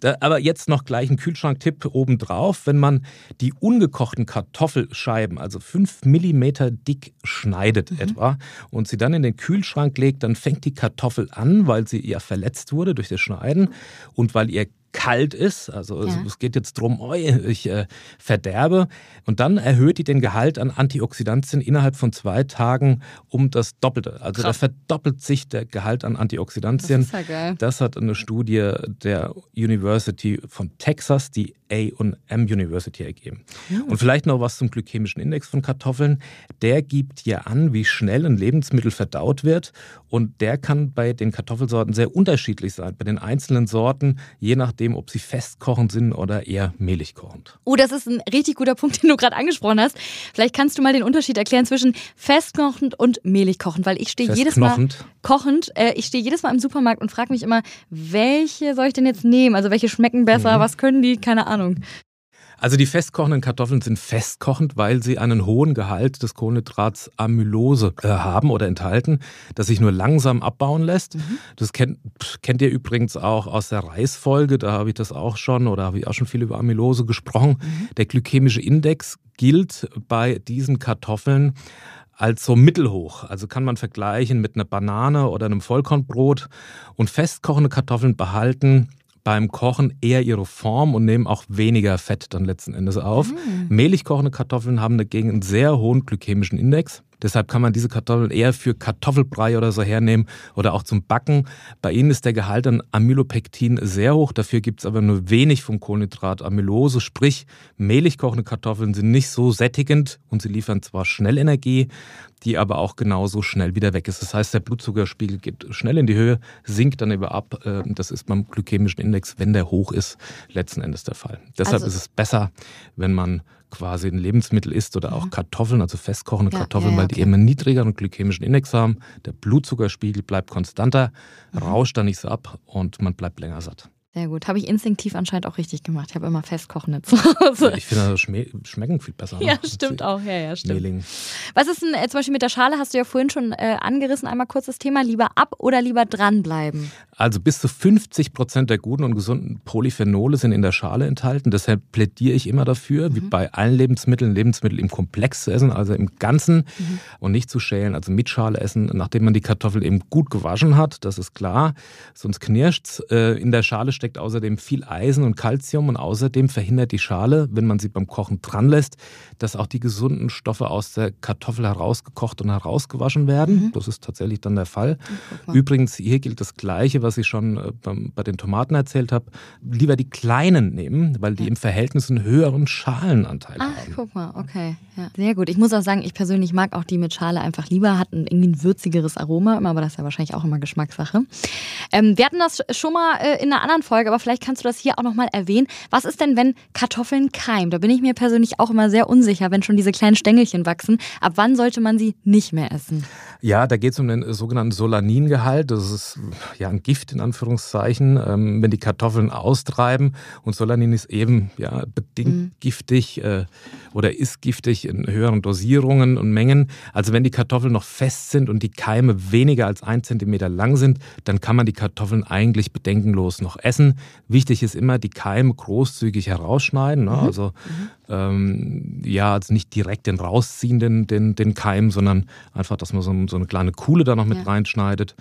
Da, 0.00 0.16
aber 0.20 0.38
jetzt 0.38 0.68
noch 0.68 0.84
gleich 0.84 1.10
ein 1.10 1.16
Kühlschranktipp 1.16 1.86
obendrauf. 1.86 2.66
Wenn 2.66 2.78
man 2.78 3.06
die 3.40 3.52
ungekochten 3.58 4.26
Kartoffelscheiben, 4.26 5.38
also 5.38 5.60
fünf 5.60 6.04
Millimeter 6.04 6.70
dick 6.70 7.14
schneidet 7.24 7.90
mhm. 7.90 8.00
etwa, 8.00 8.38
und 8.70 8.86
sie 8.86 8.96
dann 8.96 9.14
in 9.14 9.22
den 9.22 9.36
Kühlschrank 9.36 9.96
legt, 9.96 10.22
dann 10.22 10.36
fängt 10.36 10.64
die 10.64 10.74
Kartoffel 10.74 11.28
an, 11.30 11.66
weil 11.66 11.88
sie 11.88 12.06
ja 12.06 12.20
verletzt 12.20 12.72
wurde 12.72 12.94
durch 12.94 13.08
das 13.08 13.20
Schneiden 13.20 13.70
und 14.14 14.34
weil 14.34 14.50
ihr 14.50 14.66
kalt 14.92 15.34
ist, 15.34 15.70
also 15.70 16.04
ja. 16.04 16.22
es 16.26 16.38
geht 16.38 16.56
jetzt 16.56 16.78
darum, 16.78 17.00
oh, 17.00 17.14
ich 17.14 17.68
äh, 17.68 17.86
verderbe, 18.18 18.88
und 19.24 19.40
dann 19.40 19.58
erhöht 19.58 19.98
die 19.98 20.04
den 20.04 20.20
Gehalt 20.20 20.58
an 20.58 20.70
Antioxidantien 20.70 21.60
innerhalb 21.60 21.96
von 21.96 22.12
zwei 22.12 22.44
Tagen 22.44 23.00
um 23.28 23.50
das 23.50 23.78
Doppelte. 23.78 24.20
Also 24.20 24.42
Krass. 24.42 24.58
da 24.58 24.68
verdoppelt 24.68 25.22
sich 25.22 25.48
der 25.48 25.64
Gehalt 25.64 26.04
an 26.04 26.16
Antioxidantien. 26.16 27.00
Das, 27.00 27.06
ist 27.06 27.12
ja 27.12 27.22
geil. 27.22 27.54
das 27.58 27.80
hat 27.80 27.96
eine 27.96 28.14
Studie 28.14 28.72
der 29.04 29.34
University 29.54 30.40
von 30.48 30.76
Texas, 30.78 31.30
die 31.30 31.54
A&M 31.70 32.16
University 32.32 33.04
ergeben. 33.04 33.44
Ja. 33.68 33.82
Und 33.86 33.96
vielleicht 33.98 34.26
noch 34.26 34.40
was 34.40 34.58
zum 34.58 34.70
glykämischen 34.70 35.22
Index 35.22 35.48
von 35.48 35.62
Kartoffeln. 35.62 36.20
Der 36.62 36.82
gibt 36.82 37.24
ja 37.24 37.42
an, 37.42 37.72
wie 37.72 37.84
schnell 37.84 38.26
ein 38.26 38.36
Lebensmittel 38.36 38.90
verdaut 38.90 39.44
wird 39.44 39.72
und 40.08 40.40
der 40.40 40.58
kann 40.58 40.92
bei 40.92 41.12
den 41.12 41.30
Kartoffelsorten 41.30 41.94
sehr 41.94 42.14
unterschiedlich 42.14 42.74
sein. 42.74 42.96
Bei 42.98 43.04
den 43.04 43.18
einzelnen 43.18 43.66
Sorten, 43.66 44.18
je 44.40 44.56
nachdem, 44.80 44.96
ob 44.96 45.10
sie 45.10 45.18
festkochend 45.18 45.92
sind 45.92 46.12
oder 46.12 46.46
eher 46.46 46.72
mehlig 46.78 47.14
kochend. 47.14 47.58
Oh, 47.64 47.76
das 47.76 47.92
ist 47.92 48.08
ein 48.08 48.22
richtig 48.32 48.54
guter 48.54 48.74
Punkt, 48.74 49.02
den 49.02 49.10
du 49.10 49.16
gerade 49.16 49.36
angesprochen 49.36 49.78
hast. 49.78 49.96
Vielleicht 50.32 50.54
kannst 50.54 50.78
du 50.78 50.82
mal 50.82 50.94
den 50.94 51.02
Unterschied 51.02 51.36
erklären 51.36 51.66
zwischen 51.66 51.94
festkochend 52.16 52.98
und 52.98 53.20
mehlig 53.22 53.58
kochend, 53.58 53.84
weil 53.84 54.00
ich 54.00 54.08
stehe 54.08 54.32
jedes 54.32 54.56
Mal 54.56 54.88
kochend. 55.22 55.70
Äh, 55.76 55.92
ich 55.96 56.06
stehe 56.06 56.24
jedes 56.24 56.42
Mal 56.42 56.50
im 56.50 56.58
Supermarkt 56.58 57.02
und 57.02 57.10
frage 57.10 57.30
mich 57.30 57.42
immer, 57.42 57.62
welche 57.90 58.74
soll 58.74 58.86
ich 58.86 58.94
denn 58.94 59.04
jetzt 59.04 59.24
nehmen? 59.24 59.54
Also 59.54 59.70
welche 59.70 59.90
schmecken 59.90 60.24
besser? 60.24 60.56
Mhm. 60.56 60.60
Was 60.60 60.78
können 60.78 61.02
die? 61.02 61.18
Keine 61.18 61.46
Ahnung. 61.46 61.76
Also 62.60 62.76
die 62.76 62.86
festkochenden 62.86 63.40
Kartoffeln 63.40 63.80
sind 63.80 63.98
festkochend, 63.98 64.76
weil 64.76 65.02
sie 65.02 65.18
einen 65.18 65.46
hohen 65.46 65.72
Gehalt 65.72 66.22
des 66.22 66.34
Kohlenhydrats 66.34 67.10
Amylose 67.16 67.94
äh, 68.02 68.08
haben 68.08 68.50
oder 68.50 68.66
enthalten, 68.66 69.20
das 69.54 69.68
sich 69.68 69.80
nur 69.80 69.92
langsam 69.92 70.42
abbauen 70.42 70.82
lässt. 70.82 71.16
Mhm. 71.16 71.38
Das 71.56 71.72
kennt, 71.72 71.98
kennt 72.42 72.60
ihr 72.60 72.68
übrigens 72.68 73.16
auch 73.16 73.46
aus 73.46 73.70
der 73.70 73.80
Reisfolge, 73.80 74.58
da 74.58 74.72
habe 74.72 74.90
ich 74.90 74.94
das 74.94 75.10
auch 75.10 75.38
schon 75.38 75.66
oder 75.66 75.84
habe 75.84 75.98
ich 75.98 76.06
auch 76.06 76.12
schon 76.12 76.26
viel 76.26 76.42
über 76.42 76.58
Amylose 76.58 77.06
gesprochen. 77.06 77.56
Mhm. 77.60 77.88
Der 77.96 78.04
glykämische 78.04 78.60
Index 78.60 79.18
gilt 79.38 79.88
bei 80.06 80.38
diesen 80.38 80.78
Kartoffeln 80.78 81.54
als 82.12 82.44
so 82.44 82.54
mittelhoch. 82.54 83.24
Also 83.24 83.46
kann 83.46 83.64
man 83.64 83.78
vergleichen 83.78 84.42
mit 84.42 84.54
einer 84.54 84.66
Banane 84.66 85.30
oder 85.30 85.46
einem 85.46 85.62
Vollkornbrot. 85.62 86.48
Und 86.94 87.08
festkochende 87.08 87.70
Kartoffeln 87.70 88.16
behalten 88.16 88.90
beim 89.24 89.48
Kochen 89.48 89.94
eher 90.00 90.22
ihre 90.22 90.46
Form 90.46 90.94
und 90.94 91.04
nehmen 91.04 91.26
auch 91.26 91.44
weniger 91.48 91.98
Fett 91.98 92.26
dann 92.30 92.44
letzten 92.44 92.74
Endes 92.74 92.96
auf. 92.96 93.30
Mhm. 93.30 93.66
Mehlig 93.68 94.04
kochende 94.04 94.30
Kartoffeln 94.30 94.80
haben 94.80 94.98
dagegen 94.98 95.30
einen 95.30 95.42
sehr 95.42 95.78
hohen 95.78 96.06
glykämischen 96.06 96.58
Index. 96.58 97.02
Deshalb 97.22 97.48
kann 97.48 97.62
man 97.62 97.72
diese 97.72 97.88
Kartoffeln 97.88 98.30
eher 98.30 98.52
für 98.52 98.74
Kartoffelbrei 98.74 99.56
oder 99.56 99.72
so 99.72 99.82
hernehmen 99.82 100.26
oder 100.54 100.74
auch 100.74 100.82
zum 100.82 101.04
Backen. 101.04 101.46
Bei 101.82 101.92
ihnen 101.92 102.10
ist 102.10 102.24
der 102.24 102.32
Gehalt 102.32 102.66
an 102.66 102.82
Amylopektin 102.92 103.78
sehr 103.82 104.14
hoch. 104.14 104.32
Dafür 104.32 104.60
gibt 104.60 104.80
es 104.80 104.86
aber 104.86 105.00
nur 105.00 105.30
wenig 105.30 105.62
vom 105.62 105.80
Kohlenhydrat 105.80 106.42
Amylose. 106.42 107.00
Sprich, 107.00 107.46
mehlig 107.76 108.18
kochende 108.18 108.44
Kartoffeln 108.44 108.94
sind 108.94 109.10
nicht 109.10 109.28
so 109.28 109.52
sättigend 109.52 110.20
und 110.28 110.42
sie 110.42 110.48
liefern 110.48 110.82
zwar 110.82 111.04
schnell 111.04 111.38
Energie, 111.38 111.88
die 112.44 112.58
aber 112.58 112.78
auch 112.78 112.96
genauso 112.96 113.42
schnell 113.42 113.74
wieder 113.74 113.92
weg 113.92 114.08
ist. 114.08 114.22
Das 114.22 114.34
heißt, 114.34 114.54
der 114.54 114.60
Blutzuckerspiegel 114.60 115.38
geht 115.38 115.66
schnell 115.70 115.98
in 115.98 116.06
die 116.06 116.14
Höhe, 116.14 116.40
sinkt 116.64 117.00
dann 117.00 117.10
über 117.12 117.32
ab. 117.32 117.60
Äh, 117.64 117.82
das 117.86 118.10
ist 118.10 118.26
beim 118.26 118.46
glykämischen 118.46 119.00
Index, 119.00 119.34
wenn 119.38 119.52
der 119.52 119.70
hoch 119.70 119.92
ist, 119.92 120.16
letzten 120.48 120.80
Endes 120.80 121.04
der 121.04 121.14
Fall. 121.14 121.38
Deshalb 121.58 121.82
also, 121.82 121.86
ist 121.86 121.96
es 121.96 122.08
besser, 122.08 122.50
wenn 122.96 123.12
man 123.12 123.42
quasi 123.70 124.08
ein 124.08 124.18
Lebensmittel 124.18 124.72
isst 124.72 124.96
oder 124.96 125.14
auch 125.14 125.26
mhm. 125.26 125.30
Kartoffeln, 125.30 125.80
also 125.80 125.96
festkochende 125.96 126.52
ja, 126.52 126.58
Kartoffeln, 126.58 126.92
ja, 126.92 126.98
weil 126.98 127.08
die 127.08 127.20
eben 127.20 127.34
einen 127.34 127.44
niedrigeren 127.44 127.94
glykämischen 127.94 128.44
Index 128.44 128.74
haben. 128.74 128.98
Der 129.24 129.32
Blutzuckerspiegel 129.32 130.22
bleibt 130.22 130.50
konstanter, 130.50 131.12
mhm. 131.52 131.58
rauscht 131.58 131.96
dann 131.96 132.06
nicht 132.06 132.18
so 132.18 132.28
ab 132.28 132.58
und 132.66 133.00
man 133.00 133.14
bleibt 133.14 133.40
länger 133.40 133.60
satt. 133.60 133.90
Sehr 134.12 134.26
gut. 134.26 134.48
Habe 134.48 134.58
ich 134.58 134.66
instinktiv 134.66 135.14
anscheinend 135.14 135.46
auch 135.46 135.56
richtig 135.56 135.84
gemacht. 135.84 136.08
Ich 136.10 136.16
habe 136.16 136.26
immer 136.26 136.42
festkochende 136.42 137.00
zu 137.02 137.16
Hause. 137.16 137.72
Ich 137.80 137.86
finde, 137.86 138.10
das 138.10 138.20
schmecken 138.20 139.00
viel 139.00 139.14
besser. 139.14 139.38
Ne? 139.38 139.46
Ja, 139.46 139.58
stimmt 139.64 140.02
auch. 140.02 140.20
Ja, 140.20 140.32
ja, 140.32 140.56
stimmt. 140.56 140.74
Mehling. 140.74 141.04
Was 141.54 141.68
ist 141.68 141.82
denn 141.82 141.94
äh, 141.94 142.08
zum 142.08 142.18
Beispiel 142.18 142.32
mit 142.32 142.42
der 142.42 142.48
Schale? 142.48 142.76
Hast 142.76 142.92
du 142.92 142.98
ja 142.98 143.04
vorhin 143.04 143.30
schon 143.30 143.52
äh, 143.52 143.76
angerissen. 143.80 144.26
Einmal 144.26 144.48
kurz 144.48 144.66
das 144.66 144.78
Thema. 144.78 145.04
Lieber 145.04 145.28
ab 145.36 145.54
oder 145.58 145.80
lieber 145.80 146.06
dranbleiben? 146.06 146.90
Also 147.16 147.38
bis 147.38 147.60
zu 147.60 147.68
50 147.68 148.32
Prozent 148.32 148.70
der 148.70 148.78
guten 148.78 149.04
und 149.04 149.14
gesunden 149.14 149.60
Polyphenole 149.64 150.38
sind 150.38 150.50
in 150.50 150.62
der 150.62 150.72
Schale 150.72 151.06
enthalten. 151.06 151.52
Deshalb 151.52 151.92
plädiere 151.92 152.34
ich 152.34 152.48
immer 152.48 152.64
dafür, 152.64 153.10
mhm. 153.10 153.14
wie 153.14 153.20
bei 153.20 153.52
allen 153.52 153.74
Lebensmitteln, 153.74 154.34
Lebensmittel 154.34 154.80
im 154.80 154.88
Komplex 154.88 155.44
zu 155.44 155.52
essen, 155.52 155.70
also 155.70 155.94
im 155.94 156.16
Ganzen 156.16 156.64
mhm. 156.78 156.98
und 157.20 157.30
nicht 157.30 157.48
zu 157.48 157.60
schälen, 157.60 157.94
also 157.94 158.10
mit 158.10 158.28
Schale 158.28 158.58
essen, 158.58 158.90
nachdem 158.92 159.24
man 159.24 159.34
die 159.34 159.40
Kartoffel 159.40 159.84
eben 159.84 160.00
gut 160.10 160.30
gewaschen 160.30 160.76
hat. 160.76 161.04
Das 161.04 161.16
ist 161.16 161.34
klar. 161.34 161.74
Sonst 162.14 162.40
knirscht 162.40 162.86
es. 162.86 163.00
Äh, 163.10 163.38
in 163.40 163.52
der 163.52 163.62
Schale 163.62 163.92
steckt 164.00 164.16
außerdem 164.16 164.56
viel 164.56 164.82
Eisen 164.82 165.24
und 165.24 165.36
Kalzium 165.36 165.88
und 165.90 165.96
außerdem 165.96 166.48
verhindert 166.48 166.90
die 166.90 166.98
Schale, 166.98 167.48
wenn 167.52 167.66
man 167.66 167.78
sie 167.78 167.90
beim 167.90 168.06
Kochen 168.06 168.40
dran 168.40 168.70
lässt, 168.70 168.96
dass 169.38 169.56
auch 169.56 169.66
die 169.66 169.78
gesunden 169.78 170.30
Stoffe 170.30 170.70
aus 170.70 170.94
der 170.94 171.12
Kartoffel 171.12 171.66
herausgekocht 171.66 172.40
und 172.40 172.48
herausgewaschen 172.48 173.26
werden. 173.26 173.66
Mhm. 173.66 173.72
Das 173.72 173.88
ist 173.88 174.02
tatsächlich 174.02 174.40
dann 174.40 174.56
der 174.56 174.64
Fall. 174.64 174.96
Übrigens, 175.52 175.96
hier 175.96 176.18
gilt 176.18 176.40
das 176.40 176.54
Gleiche, 176.54 177.02
was 177.02 177.18
ich 177.18 177.26
schon 177.26 177.58
äh, 177.58 177.72
bei 178.14 178.22
den 178.22 178.38
Tomaten 178.38 178.74
erzählt 178.74 179.12
habe. 179.12 179.26
Lieber 179.62 179.96
die 179.96 180.08
kleinen 180.08 180.74
nehmen, 180.74 181.18
weil 181.20 181.34
die 181.34 181.46
im 181.46 181.56
Verhältnis 181.56 182.08
einen 182.08 182.22
höheren 182.22 182.66
Schalenanteil 182.66 183.56
Ach, 183.58 183.66
haben. 183.66 183.74
Ach, 183.78 183.94
guck 183.96 184.14
mal, 184.14 184.32
okay. 184.34 184.76
Ja. 184.96 185.10
Sehr 185.14 185.34
gut. 185.34 185.50
Ich 185.50 185.58
muss 185.58 185.74
auch 185.74 185.82
sagen, 185.82 186.00
ich 186.02 186.14
persönlich 186.14 186.54
mag 186.54 186.74
auch 186.74 186.84
die 186.84 186.96
mit 186.96 187.12
Schale 187.12 187.42
einfach 187.42 187.68
lieber, 187.68 187.98
hat 187.98 188.08
irgendwie 188.12 188.48
ein 188.48 188.62
würzigeres 188.62 189.18
Aroma, 189.18 189.60
aber 189.62 189.82
das 189.82 189.92
ist 189.92 189.98
ja 189.98 190.04
wahrscheinlich 190.04 190.34
auch 190.34 190.44
immer 190.44 190.58
Geschmackssache. 190.58 191.22
Ähm, 191.92 192.16
wir 192.16 192.24
hatten 192.24 192.38
das 192.38 192.62
schon 192.70 192.94
mal 192.94 193.18
äh, 193.20 193.42
in 193.42 193.52
einer 193.52 193.62
anderen 193.62 193.82
Folge, 193.90 194.08
aber 194.08 194.20
vielleicht 194.20 194.44
kannst 194.44 194.62
du 194.62 194.68
das 194.68 194.78
hier 194.78 194.98
auch 194.98 195.02
nochmal 195.02 195.26
erwähnen. 195.32 195.66
Was 195.90 196.04
ist 196.04 196.20
denn, 196.20 196.36
wenn 196.36 196.54
Kartoffeln 196.74 197.32
keimen? 197.32 197.70
Da 197.70 197.78
bin 197.78 197.90
ich 197.90 198.00
mir 198.00 198.14
persönlich 198.14 198.60
auch 198.60 198.70
immer 198.70 198.88
sehr 198.88 199.08
unsicher, 199.08 199.50
wenn 199.50 199.64
schon 199.64 199.76
diese 199.76 199.90
kleinen 199.90 200.14
Stängelchen 200.14 200.64
wachsen. 200.64 200.98
Ab 201.20 201.32
wann 201.34 201.56
sollte 201.56 201.80
man 201.80 201.98
sie 201.98 202.14
nicht 202.22 202.52
mehr 202.52 202.70
essen? 202.70 203.04
Ja, 203.42 203.66
da 203.66 203.76
geht 203.76 203.92
es 203.92 203.98
um 203.98 204.08
den 204.08 204.32
sogenannten 204.32 204.72
Solaningehalt. 204.72 205.70
Das 205.70 205.90
ist 205.90 206.18
ja 206.58 206.68
ein 206.68 206.82
Gift 206.82 207.12
in 207.12 207.20
Anführungszeichen, 207.20 208.20
ähm, 208.24 208.62
wenn 208.62 208.70
die 208.70 208.78
Kartoffeln 208.78 209.30
austreiben. 209.30 210.14
Und 210.42 210.54
Solanin 210.54 210.92
ist 210.92 211.06
eben 211.06 211.50
ja 211.56 211.84
bedingt 211.94 212.34
mhm. 212.34 212.50
giftig 212.60 213.22
äh, 213.24 213.46
oder 213.92 214.16
ist 214.16 214.42
giftig 214.42 214.86
in 214.86 215.06
höheren 215.06 215.42
Dosierungen 215.42 216.18
und 216.18 216.30
Mengen. 216.32 216.68
Also 216.92 217.12
wenn 217.12 217.24
die 217.24 217.30
Kartoffeln 217.30 217.72
noch 217.72 217.84
fest 217.84 218.30
sind 218.30 218.50
und 218.50 218.62
die 218.62 218.70
Keime 218.70 219.32
weniger 219.32 219.66
als 219.66 219.82
ein 219.82 220.02
Zentimeter 220.02 220.48
lang 220.48 220.76
sind, 220.76 220.98
dann 221.24 221.40
kann 221.40 221.56
man 221.56 221.66
die 221.66 221.72
Kartoffeln 221.72 222.24
eigentlich 222.24 222.72
bedenkenlos 222.72 223.40
noch 223.40 223.56
essen. 223.58 223.98
Wichtig 224.28 224.62
ist 224.62 224.74
immer, 224.74 224.98
die 224.98 225.10
Keime 225.10 225.54
großzügig 225.54 226.26
herausschneiden. 226.26 227.06
Ne? 227.06 227.12
Mhm. 227.12 227.18
Also 227.18 227.46
mhm. 227.46 227.90
Ähm, 228.10 229.00
ja, 229.04 229.34
also 229.34 229.52
nicht 229.52 229.74
direkt 229.74 230.08
den 230.08 230.18
rausziehen, 230.18 230.80
den, 230.80 231.06
den, 231.06 231.36
den 231.36 231.54
Keim, 231.54 231.92
sondern 231.92 232.26
einfach, 232.52 232.76
dass 232.76 232.92
man 232.92 233.02
so, 233.02 233.26
so 233.30 233.36
eine 233.36 233.46
kleine 233.46 233.72
Kuhle 233.72 234.04
da 234.04 234.16
noch 234.16 234.26
mit 234.26 234.38
ja. 234.38 234.44
reinschneidet. 234.44 235.14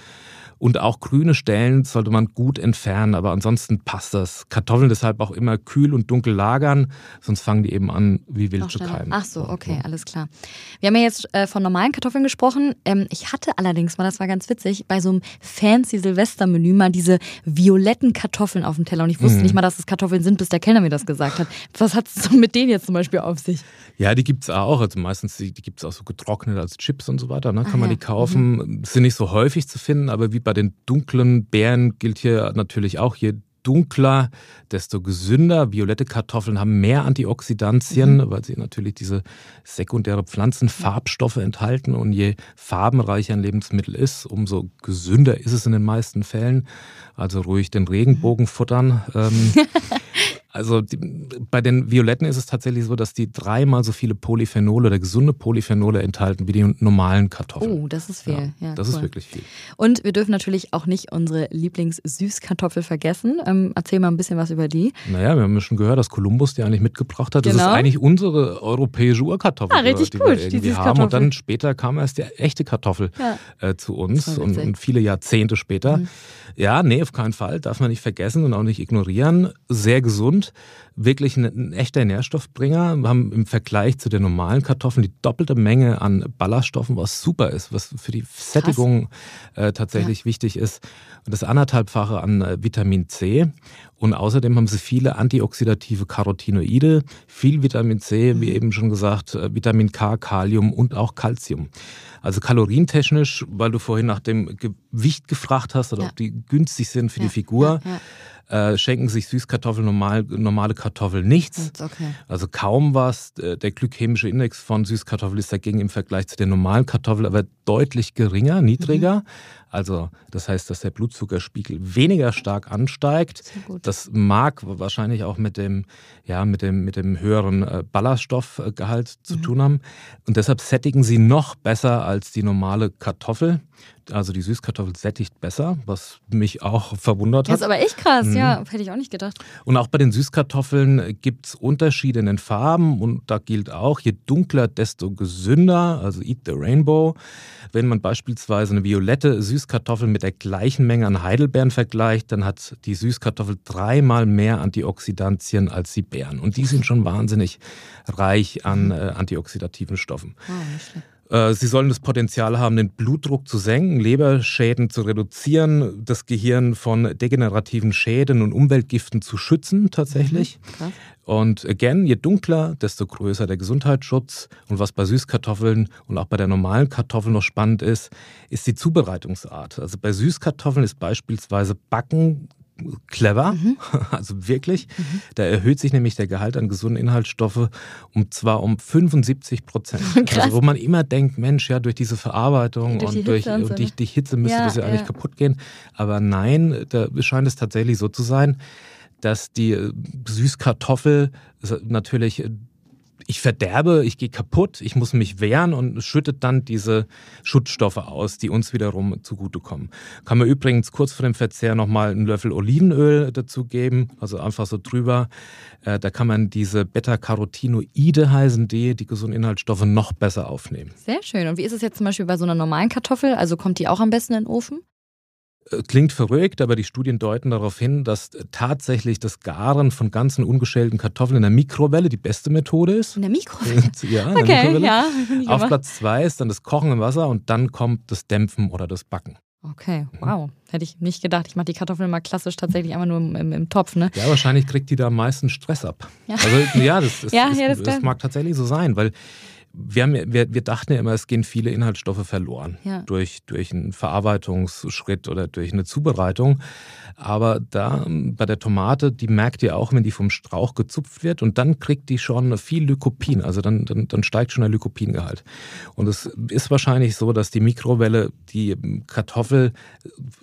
Und 0.59 0.77
auch 0.77 0.99
grüne 0.99 1.33
Stellen 1.33 1.85
sollte 1.85 2.11
man 2.11 2.27
gut 2.27 2.59
entfernen, 2.59 3.15
aber 3.15 3.31
ansonsten 3.31 3.79
passt 3.79 4.13
das. 4.13 4.47
Kartoffeln 4.49 4.89
deshalb 4.89 5.21
auch 5.21 5.31
immer 5.31 5.57
kühl 5.57 5.93
und 5.93 6.11
dunkel 6.11 6.33
lagern, 6.33 6.91
sonst 7.21 7.41
fangen 7.41 7.63
die 7.63 7.71
eben 7.71 7.89
an, 7.89 8.19
wie 8.27 8.51
wild 8.51 8.69
zu 8.69 8.79
keimen. 8.79 9.11
Ach 9.11 9.23
so, 9.23 9.47
okay, 9.47 9.79
alles 9.83 10.03
klar. 10.03 10.27
Wir 10.81 10.87
haben 10.87 10.95
ja 10.97 11.03
jetzt 11.03 11.33
äh, 11.33 11.47
von 11.47 11.63
normalen 11.63 11.93
Kartoffeln 11.93 12.23
gesprochen. 12.23 12.75
Ähm, 12.83 13.07
ich 13.09 13.31
hatte 13.31 13.51
allerdings 13.57 13.97
mal, 13.97 14.03
das 14.03 14.19
war 14.19 14.27
ganz 14.27 14.49
witzig, 14.49 14.85
bei 14.87 14.99
so 14.99 15.09
einem 15.09 15.21
fancy 15.39 15.97
Silvestermenü 15.97 16.73
mal 16.73 16.91
diese 16.91 17.19
violetten 17.45 18.11
Kartoffeln 18.11 18.65
auf 18.65 18.75
dem 18.75 18.83
Teller. 18.83 19.05
Und 19.05 19.11
ich 19.11 19.21
wusste 19.21 19.37
mhm. 19.37 19.43
nicht 19.43 19.55
mal, 19.55 19.61
dass 19.61 19.79
es 19.79 19.85
Kartoffeln 19.85 20.23
sind, 20.23 20.37
bis 20.37 20.49
der 20.49 20.59
Kellner 20.59 20.81
mir 20.81 20.89
das 20.89 21.05
gesagt 21.05 21.39
hat. 21.39 21.47
Was 21.77 21.95
hat 21.95 22.07
es 22.07 22.31
mit 22.31 22.53
denen 22.53 22.69
jetzt 22.69 22.85
zum 22.85 22.93
Beispiel 22.93 23.19
auf 23.19 23.39
sich? 23.39 23.61
Ja, 23.97 24.13
die 24.13 24.25
gibt 24.25 24.43
es 24.43 24.49
auch. 24.49 24.81
Also 24.81 24.99
meistens, 24.99 25.37
die, 25.37 25.53
die 25.53 25.61
gibt 25.61 25.79
es 25.79 25.85
auch 25.85 25.93
so 25.93 26.03
getrocknet 26.03 26.57
als 26.57 26.77
Chips 26.77 27.07
und 27.07 27.19
so 27.19 27.29
weiter. 27.29 27.53
Ne? 27.53 27.63
Kann 27.63 27.73
Ach, 27.75 27.77
man 27.77 27.89
ja. 27.89 27.95
die 27.95 27.99
kaufen, 27.99 28.57
mhm. 28.57 28.83
sind 28.83 29.03
nicht 29.03 29.15
so 29.15 29.31
häufig 29.31 29.67
zu 29.67 29.79
finden, 29.79 30.09
aber 30.09 30.33
wie 30.33 30.39
bei 30.49 30.53
den 30.53 30.73
dunklen 30.87 31.45
Beeren 31.45 31.99
gilt 31.99 32.17
hier 32.17 32.53
natürlich 32.55 32.97
auch, 32.97 33.15
je 33.15 33.33
dunkler, 33.61 34.31
desto 34.71 34.99
gesünder. 34.99 35.71
Violette 35.71 36.05
Kartoffeln 36.05 36.59
haben 36.59 36.79
mehr 36.79 37.05
Antioxidantien, 37.05 38.17
mhm. 38.17 38.31
weil 38.31 38.43
sie 38.43 38.55
natürlich 38.57 38.95
diese 38.95 39.21
sekundäre 39.63 40.23
Pflanzenfarbstoffe 40.23 41.37
enthalten. 41.37 41.93
Und 41.93 42.13
je 42.13 42.33
farbenreicher 42.55 43.33
ein 43.33 43.43
Lebensmittel 43.43 43.93
ist, 43.93 44.25
umso 44.25 44.71
gesünder 44.81 45.39
ist 45.39 45.51
es 45.51 45.67
in 45.67 45.71
den 45.71 45.83
meisten 45.83 46.23
Fällen. 46.23 46.67
Also 47.13 47.41
ruhig 47.41 47.69
den 47.69 47.87
Regenbogen 47.87 48.47
futtern. 48.47 49.03
Ähm, 49.13 49.53
Also 50.59 50.81
die, 50.81 50.97
bei 51.49 51.61
den 51.61 51.89
Violetten 51.89 52.27
ist 52.27 52.35
es 52.35 52.45
tatsächlich 52.45 52.83
so, 52.83 52.97
dass 52.97 53.13
die 53.13 53.31
dreimal 53.31 53.85
so 53.85 53.93
viele 53.93 54.13
Polyphenole 54.13 54.87
oder 54.87 54.99
gesunde 54.99 55.31
Polyphenole 55.31 56.01
enthalten 56.01 56.49
wie 56.49 56.51
die 56.51 56.75
normalen 56.79 57.29
Kartoffeln. 57.29 57.71
Oh, 57.71 57.87
das 57.87 58.09
ist 58.09 58.23
viel. 58.23 58.33
Ja, 58.33 58.49
ja 58.59 58.75
das 58.75 58.89
cool. 58.89 58.95
ist 58.95 59.01
wirklich 59.01 59.25
viel. 59.25 59.41
Und 59.77 60.03
wir 60.03 60.11
dürfen 60.11 60.31
natürlich 60.31 60.73
auch 60.73 60.85
nicht 60.85 61.13
unsere 61.13 61.47
Lieblingssüßkartoffel 61.51 62.83
vergessen. 62.83 63.39
Ähm, 63.45 63.71
erzähl 63.73 64.01
mal 64.01 64.09
ein 64.09 64.17
bisschen 64.17 64.37
was 64.37 64.51
über 64.51 64.67
die. 64.67 64.91
Naja, 65.09 65.35
wir 65.35 65.43
haben 65.43 65.53
ja 65.53 65.61
schon 65.61 65.77
gehört, 65.77 65.97
dass 65.97 66.09
Kolumbus 66.09 66.55
die 66.55 66.63
eigentlich 66.63 66.81
mitgebracht 66.81 67.35
hat. 67.35 67.45
Das 67.45 67.53
genau. 67.53 67.69
ist 67.69 67.73
eigentlich 67.73 67.97
unsere 67.97 68.61
europäische 68.61 69.23
Urkartoffel, 69.23 69.77
ah, 69.77 69.81
richtig 69.81 70.09
die 70.09 70.17
gut, 70.17 70.27
wir 70.27 70.43
irgendwie 70.45 70.75
haben. 70.75 71.01
Und 71.01 71.13
dann 71.13 71.31
später 71.31 71.73
kam 71.73 71.97
erst 71.99 72.17
die 72.17 72.23
echte 72.23 72.65
Kartoffel 72.65 73.11
ja. 73.17 73.37
äh, 73.65 73.75
zu 73.77 73.95
uns 73.95 74.37
und, 74.37 74.57
und, 74.57 74.77
viele 74.77 74.99
Jahrzehnte 74.99 75.55
später. 75.55 75.97
Mhm. 75.97 76.07
Ja, 76.55 76.83
nee, 76.83 77.01
auf 77.01 77.13
keinen 77.13 77.33
Fall. 77.33 77.61
Darf 77.61 77.79
man 77.79 77.89
nicht 77.89 78.01
vergessen 78.01 78.43
und 78.43 78.53
auch 78.53 78.63
nicht 78.63 78.79
ignorieren. 78.79 79.53
Sehr 79.69 80.01
gesund 80.01 80.48
wirklich 80.95 81.37
ein, 81.37 81.45
ein, 81.45 81.73
echter 81.73 82.03
Nährstoffbringer. 82.03 82.97
Wir 82.97 83.07
haben 83.07 83.31
im 83.31 83.45
Vergleich 83.45 83.97
zu 83.97 84.09
den 84.09 84.21
normalen 84.21 84.63
Kartoffeln 84.63 85.03
die 85.03 85.13
doppelte 85.21 85.55
Menge 85.55 86.01
an 86.01 86.25
Ballaststoffen, 86.37 86.97
was 86.97 87.21
super 87.21 87.49
ist, 87.49 87.71
was 87.71 87.93
für 87.97 88.11
die 88.11 88.23
Sättigung 88.29 89.09
äh, 89.55 89.71
tatsächlich 89.71 90.19
ja. 90.19 90.25
wichtig 90.25 90.57
ist. 90.57 90.87
Und 91.25 91.33
das 91.33 91.43
anderthalbfache 91.43 92.19
an 92.21 92.41
äh, 92.41 92.57
Vitamin 92.61 93.07
C. 93.09 93.51
Und 93.95 94.13
außerdem 94.13 94.55
haben 94.55 94.67
sie 94.67 94.77
viele 94.77 95.17
antioxidative 95.17 96.05
Carotinoide, 96.05 97.03
viel 97.27 97.63
Vitamin 97.63 97.99
C, 97.99 98.39
wie 98.39 98.49
mhm. 98.49 98.55
eben 98.55 98.71
schon 98.71 98.89
gesagt, 98.89 99.35
äh, 99.35 99.53
Vitamin 99.53 99.91
K, 99.91 100.17
Kalium 100.17 100.73
und 100.73 100.93
auch 100.93 101.15
Calcium. 101.15 101.69
Also 102.21 102.39
kalorientechnisch, 102.39 103.45
weil 103.49 103.71
du 103.71 103.79
vorhin 103.79 104.05
nach 104.05 104.19
dem 104.19 104.57
Gewicht 104.57 105.27
gefragt 105.27 105.75
hast 105.75 105.93
oder 105.93 106.03
ja. 106.03 106.09
ob 106.09 106.15
die 106.15 106.31
günstig 106.47 106.89
sind 106.89 107.11
für 107.11 107.19
ja, 107.19 107.25
die 107.25 107.29
Figur. 107.29 107.81
Äh, 108.49 108.79
schenken 108.79 109.09
sich 109.09 109.27
Süßkartoffeln, 109.27 109.85
normal, 109.85 110.23
normale 110.23 110.73
Kartoffeln 110.73 111.27
nichts. 111.27 111.71
Okay. 111.79 112.15
Also 112.27 112.47
kaum 112.49 112.95
was. 112.95 113.31
Äh, 113.37 113.57
der 113.57 113.69
glykämische 113.69 114.27
Index 114.27 114.59
von 114.59 114.85
Süßkartoffeln 114.85 115.37
ist 115.37 115.53
dagegen 115.53 115.79
im 115.79 115.89
Vergleich 115.89 116.27
zu 116.27 116.35
den 116.35 116.49
normalen 116.49 116.87
Kartoffeln 116.87 117.27
aber 117.27 117.43
deutlich 117.65 118.15
geringer, 118.15 118.63
niedriger. 118.63 119.17
Mhm. 119.17 119.23
Also 119.69 120.09
das 120.31 120.49
heißt, 120.49 120.69
dass 120.69 120.81
der 120.81 120.91
Blutzuckerspiegel 120.91 121.77
weniger 121.95 122.33
stark 122.33 122.71
ansteigt. 122.71 123.43
Das 123.81 124.09
mag 124.11 124.61
wahrscheinlich 124.65 125.23
auch 125.23 125.37
mit 125.37 125.57
dem, 125.57 125.85
ja, 126.25 126.45
mit 126.45 126.61
dem, 126.61 126.83
mit 126.83 126.95
dem 126.95 127.19
höheren 127.19 127.63
äh, 127.63 127.83
Ballaststoffgehalt 127.91 129.07
zu 129.23 129.37
mhm. 129.37 129.41
tun 129.41 129.61
haben. 129.61 129.81
Und 130.27 130.37
deshalb 130.37 130.61
sättigen 130.61 131.03
sie 131.03 131.17
noch 131.17 131.55
besser 131.55 132.05
als 132.05 132.31
die 132.31 132.43
normale 132.43 132.89
Kartoffel. 132.89 133.61
Also 134.11 134.33
die 134.33 134.41
Süßkartoffel 134.41 134.95
sättigt 134.95 135.39
besser, 135.39 135.77
was 135.85 136.19
mich 136.29 136.63
auch 136.63 136.97
verwundert 136.97 137.47
hat. 137.47 137.53
Das 137.53 137.61
ist 137.61 137.65
aber 137.65 137.79
echt 137.79 137.97
krass, 137.97 138.25
mhm. 138.25 138.37
ja, 138.37 138.63
hätte 138.67 138.81
ich 138.81 138.91
auch 138.91 138.95
nicht 138.95 139.11
gedacht. 139.11 139.37
Und 139.65 139.77
auch 139.77 139.87
bei 139.87 139.99
den 139.99 140.11
Süßkartoffeln 140.11 141.17
gibt 141.21 141.45
es 141.45 141.55
Unterschiede 141.55 142.19
in 142.19 142.25
den 142.25 142.39
Farben 142.39 143.01
und 143.01 143.21
da 143.27 143.37
gilt 143.37 143.71
auch, 143.71 143.99
je 143.99 144.15
dunkler, 144.25 144.67
desto 144.67 145.11
gesünder, 145.11 146.01
also 146.03 146.21
Eat 146.21 146.39
the 146.45 146.53
Rainbow. 146.55 147.15
Wenn 147.71 147.87
man 147.87 148.01
beispielsweise 148.01 148.73
eine 148.73 148.83
violette 148.83 149.41
Süßkartoffel 149.43 149.58
mit 150.07 150.23
der 150.23 150.31
gleichen 150.31 150.87
Menge 150.87 151.07
an 151.07 151.23
Heidelbeeren 151.23 151.71
vergleicht, 151.71 152.31
dann 152.31 152.45
hat 152.45 152.77
die 152.85 152.95
Süßkartoffel 152.95 153.57
dreimal 153.63 154.25
mehr 154.25 154.59
Antioxidantien 154.61 155.69
als 155.69 155.93
die 155.93 156.01
Beeren. 156.01 156.39
Und 156.39 156.57
die 156.57 156.65
sind 156.65 156.85
schon 156.85 157.05
wahnsinnig 157.05 157.59
reich 158.07 158.65
an 158.65 158.91
äh, 158.91 159.13
antioxidativen 159.15 159.97
Stoffen. 159.97 160.35
Oh, 160.47 161.01
sie 161.29 161.67
sollen 161.67 161.89
das 161.89 161.99
Potenzial 161.99 162.57
haben, 162.57 162.75
den 162.75 162.89
Blutdruck 162.89 163.47
zu 163.47 163.59
senken, 163.59 163.99
Leberschäden 163.99 164.89
zu 164.89 165.03
reduzieren, 165.03 166.03
das 166.03 166.25
Gehirn 166.25 166.73
von 166.73 167.15
degenerativen 167.17 167.93
Schäden 167.93 168.41
und 168.41 168.51
Umweltgiften 168.51 169.21
zu 169.21 169.37
schützen 169.37 169.91
tatsächlich. 169.91 170.59
Mhm, 170.79 170.91
und 171.29 171.63
again, 171.69 172.07
je 172.07 172.15
dunkler, 172.15 172.73
desto 172.81 173.05
größer 173.05 173.45
der 173.45 173.57
Gesundheitsschutz. 173.57 174.49
Und 174.67 174.79
was 174.79 174.91
bei 174.91 175.05
Süßkartoffeln 175.05 175.89
und 176.07 176.17
auch 176.17 176.25
bei 176.25 176.37
der 176.37 176.47
normalen 176.47 176.89
Kartoffel 176.89 177.31
noch 177.31 177.43
spannend 177.43 177.83
ist, 177.83 178.09
ist 178.49 178.65
die 178.65 178.73
Zubereitungsart. 178.73 179.77
Also 179.77 179.99
bei 180.01 180.11
Süßkartoffeln 180.11 180.83
ist 180.83 180.97
beispielsweise 180.97 181.75
Backen 181.75 182.49
clever, 183.07 183.53
mhm. 183.53 183.77
also 184.11 184.47
wirklich. 184.47 184.87
Mhm. 184.97 185.21
Da 185.35 185.43
erhöht 185.43 185.79
sich 185.79 185.93
nämlich 185.93 186.15
der 186.15 186.27
Gehalt 186.27 186.57
an 186.57 186.69
gesunden 186.69 186.97
Inhaltsstoffe 186.97 187.69
um 188.13 188.31
zwar 188.31 188.63
um 188.63 188.77
75 188.77 189.65
Prozent. 189.65 190.03
Also 190.39 190.55
wo 190.55 190.61
man 190.61 190.75
immer 190.77 191.03
denkt, 191.03 191.37
Mensch, 191.37 191.69
ja, 191.69 191.79
durch 191.79 191.95
diese 191.95 192.15
Verarbeitung 192.15 192.99
durch 192.99 193.17
und, 193.17 193.27
durch, 193.27 193.47
und, 193.49 193.65
so, 193.65 193.73
die, 193.73 193.91
die, 193.91 194.05
Hitze 194.05 194.37
müsste 194.37 194.57
ja, 194.57 194.65
das 194.65 194.75
ja, 194.75 194.83
ja 194.83 194.87
eigentlich 194.87 195.05
kaputt 195.05 195.35
gehen. 195.35 195.59
Aber 195.93 196.19
nein, 196.19 196.85
da 196.89 197.07
scheint 197.19 197.47
es 197.47 197.55
tatsächlich 197.55 197.97
so 197.97 198.07
zu 198.07 198.23
sein, 198.23 198.57
dass 199.21 199.51
die 199.51 199.75
Süßkartoffel 200.27 201.31
natürlich 201.83 202.49
ich 203.29 203.41
verderbe, 203.41 204.03
ich 204.05 204.17
gehe 204.17 204.29
kaputt, 204.29 204.81
ich 204.81 204.95
muss 204.95 205.13
mich 205.13 205.39
wehren 205.39 205.75
und 205.75 206.03
schüttet 206.03 206.43
dann 206.43 206.65
diese 206.65 207.05
Schutzstoffe 207.43 207.97
aus, 207.97 208.39
die 208.39 208.49
uns 208.49 208.73
wiederum 208.73 209.21
zugutekommen. 209.21 209.91
Kann 210.25 210.39
man 210.39 210.47
übrigens 210.47 210.91
kurz 210.91 211.13
vor 211.13 211.25
dem 211.25 211.35
Verzehr 211.35 211.75
nochmal 211.75 212.09
einen 212.09 212.25
Löffel 212.25 212.51
Olivenöl 212.51 213.31
dazugeben, 213.31 214.07
also 214.19 214.39
einfach 214.39 214.65
so 214.65 214.79
drüber. 214.81 215.29
Äh, 215.85 215.99
da 215.99 216.09
kann 216.09 216.25
man 216.25 216.49
diese 216.49 216.85
Beta-Carotinoide 216.85 218.31
heißen 218.31 218.67
die, 218.67 218.95
die 218.95 219.05
gesunden 219.05 219.37
Inhaltsstoffe 219.37 219.85
noch 219.85 220.11
besser 220.11 220.49
aufnehmen. 220.49 220.89
Sehr 220.95 221.21
schön. 221.21 221.47
Und 221.47 221.59
wie 221.59 221.65
ist 221.65 221.73
es 221.73 221.83
jetzt 221.83 221.97
zum 221.97 222.05
Beispiel 222.05 222.25
bei 222.25 222.35
so 222.35 222.45
einer 222.45 222.55
normalen 222.55 222.89
Kartoffel? 222.89 223.35
Also 223.35 223.57
kommt 223.57 223.77
die 223.77 223.87
auch 223.87 223.99
am 223.99 224.09
besten 224.09 224.33
in 224.33 224.45
den 224.45 224.47
Ofen? 224.47 224.79
Äh, 225.71 225.83
klingt 225.83 226.11
verrückt, 226.11 226.61
aber 226.61 226.75
die 226.75 226.83
Studien 226.83 227.19
deuten 227.19 227.51
darauf 227.51 227.79
hin, 227.79 228.03
dass 228.03 228.31
tatsächlich 228.51 229.19
das 229.19 229.39
Garen 229.39 229.91
von 229.91 230.11
ganzen 230.11 230.43
ungeschälten 230.43 230.97
Kartoffeln 230.97 231.37
in 231.37 231.41
der 231.41 231.51
Mikrowelle 231.51 232.09
die 232.09 232.17
beste 232.17 232.49
Methode 232.49 232.93
ist. 232.93 233.15
In 233.15 233.23
der 233.23 233.31
Mikrowelle? 233.31 233.83
ja, 234.09 234.31
in 234.31 234.37
okay, 234.37 234.45
der 234.45 234.63
Mikrowelle. 234.63 234.85
Ja, 234.85 235.05
Auf 235.47 235.67
Platz 235.67 235.97
zwei 235.97 236.23
ist 236.23 236.41
dann 236.41 236.47
das 236.47 236.63
Kochen 236.63 236.91
im 236.91 236.99
Wasser 236.99 237.27
und 237.27 237.49
dann 237.49 237.71
kommt 237.71 238.11
das 238.11 238.27
Dämpfen 238.27 238.71
oder 238.71 238.87
das 238.87 239.03
Backen. 239.03 239.37
Okay, 239.61 240.07
wow. 240.21 240.49
Hätte 240.71 240.85
ich 240.85 241.01
nicht 241.01 241.21
gedacht. 241.21 241.47
Ich 241.47 241.57
mache 241.57 241.65
die 241.65 241.73
Kartoffeln 241.73 242.09
mal 242.09 242.21
klassisch 242.21 242.55
tatsächlich 242.55 242.93
einfach 242.93 243.07
nur 243.07 243.17
im, 243.17 243.35
im, 243.35 243.51
im, 243.51 243.67
Topf, 243.67 243.97
ne? 243.97 244.09
Ja, 244.15 244.29
wahrscheinlich 244.29 244.65
kriegt 244.65 244.89
die 244.89 244.95
da 244.95 245.07
am 245.07 245.15
meisten 245.15 245.49
Stress 245.49 245.83
ab. 245.83 246.07
Ja, 246.27 246.35
also, 246.35 246.79
ja, 246.79 247.01
das, 247.01 247.23
ist, 247.25 247.33
ja, 247.33 247.51
ja, 247.51 247.67
das, 247.67 247.83
das 247.83 248.01
mag 248.01 248.19
tatsächlich 248.19 248.55
so 248.55 248.65
sein, 248.65 248.95
weil 248.95 249.11
wir, 249.73 250.03
haben, 250.03 250.13
wir, 250.13 250.53
wir 250.53 250.61
dachten 250.61 250.93
ja 250.93 250.99
immer, 250.99 251.13
es 251.13 251.27
gehen 251.27 251.43
viele 251.43 251.69
Inhaltsstoffe 251.69 252.25
verloren 252.27 252.77
ja. 252.83 253.01
durch, 253.03 253.39
durch 253.45 253.71
einen 253.71 253.93
Verarbeitungsschritt 253.93 255.27
oder 255.27 255.47
durch 255.47 255.73
eine 255.73 255.83
Zubereitung. 255.83 256.59
Aber 257.15 257.59
da 257.59 258.05
bei 258.07 258.45
der 258.45 258.59
Tomate, 258.59 259.11
die 259.11 259.27
merkt 259.27 259.61
ihr 259.61 259.75
auch, 259.75 259.91
wenn 259.91 260.03
die 260.03 260.11
vom 260.11 260.29
Strauch 260.29 260.73
gezupft 260.73 261.23
wird 261.23 261.41
und 261.41 261.57
dann 261.57 261.79
kriegt 261.79 262.09
die 262.09 262.17
schon 262.17 262.57
viel 262.57 262.85
Lycopin, 262.85 263.41
also 263.41 263.59
dann, 263.61 263.85
dann, 263.85 264.07
dann 264.07 264.23
steigt 264.23 264.53
schon 264.53 264.61
der 264.61 264.69
Lycopingehalt. 264.69 265.43
Und 265.95 266.07
es 266.07 266.25
ist 266.49 266.71
wahrscheinlich 266.71 267.15
so, 267.17 267.33
dass 267.33 267.51
die 267.51 267.59
Mikrowelle 267.59 268.31
die 268.49 268.75
Kartoffel 269.07 269.73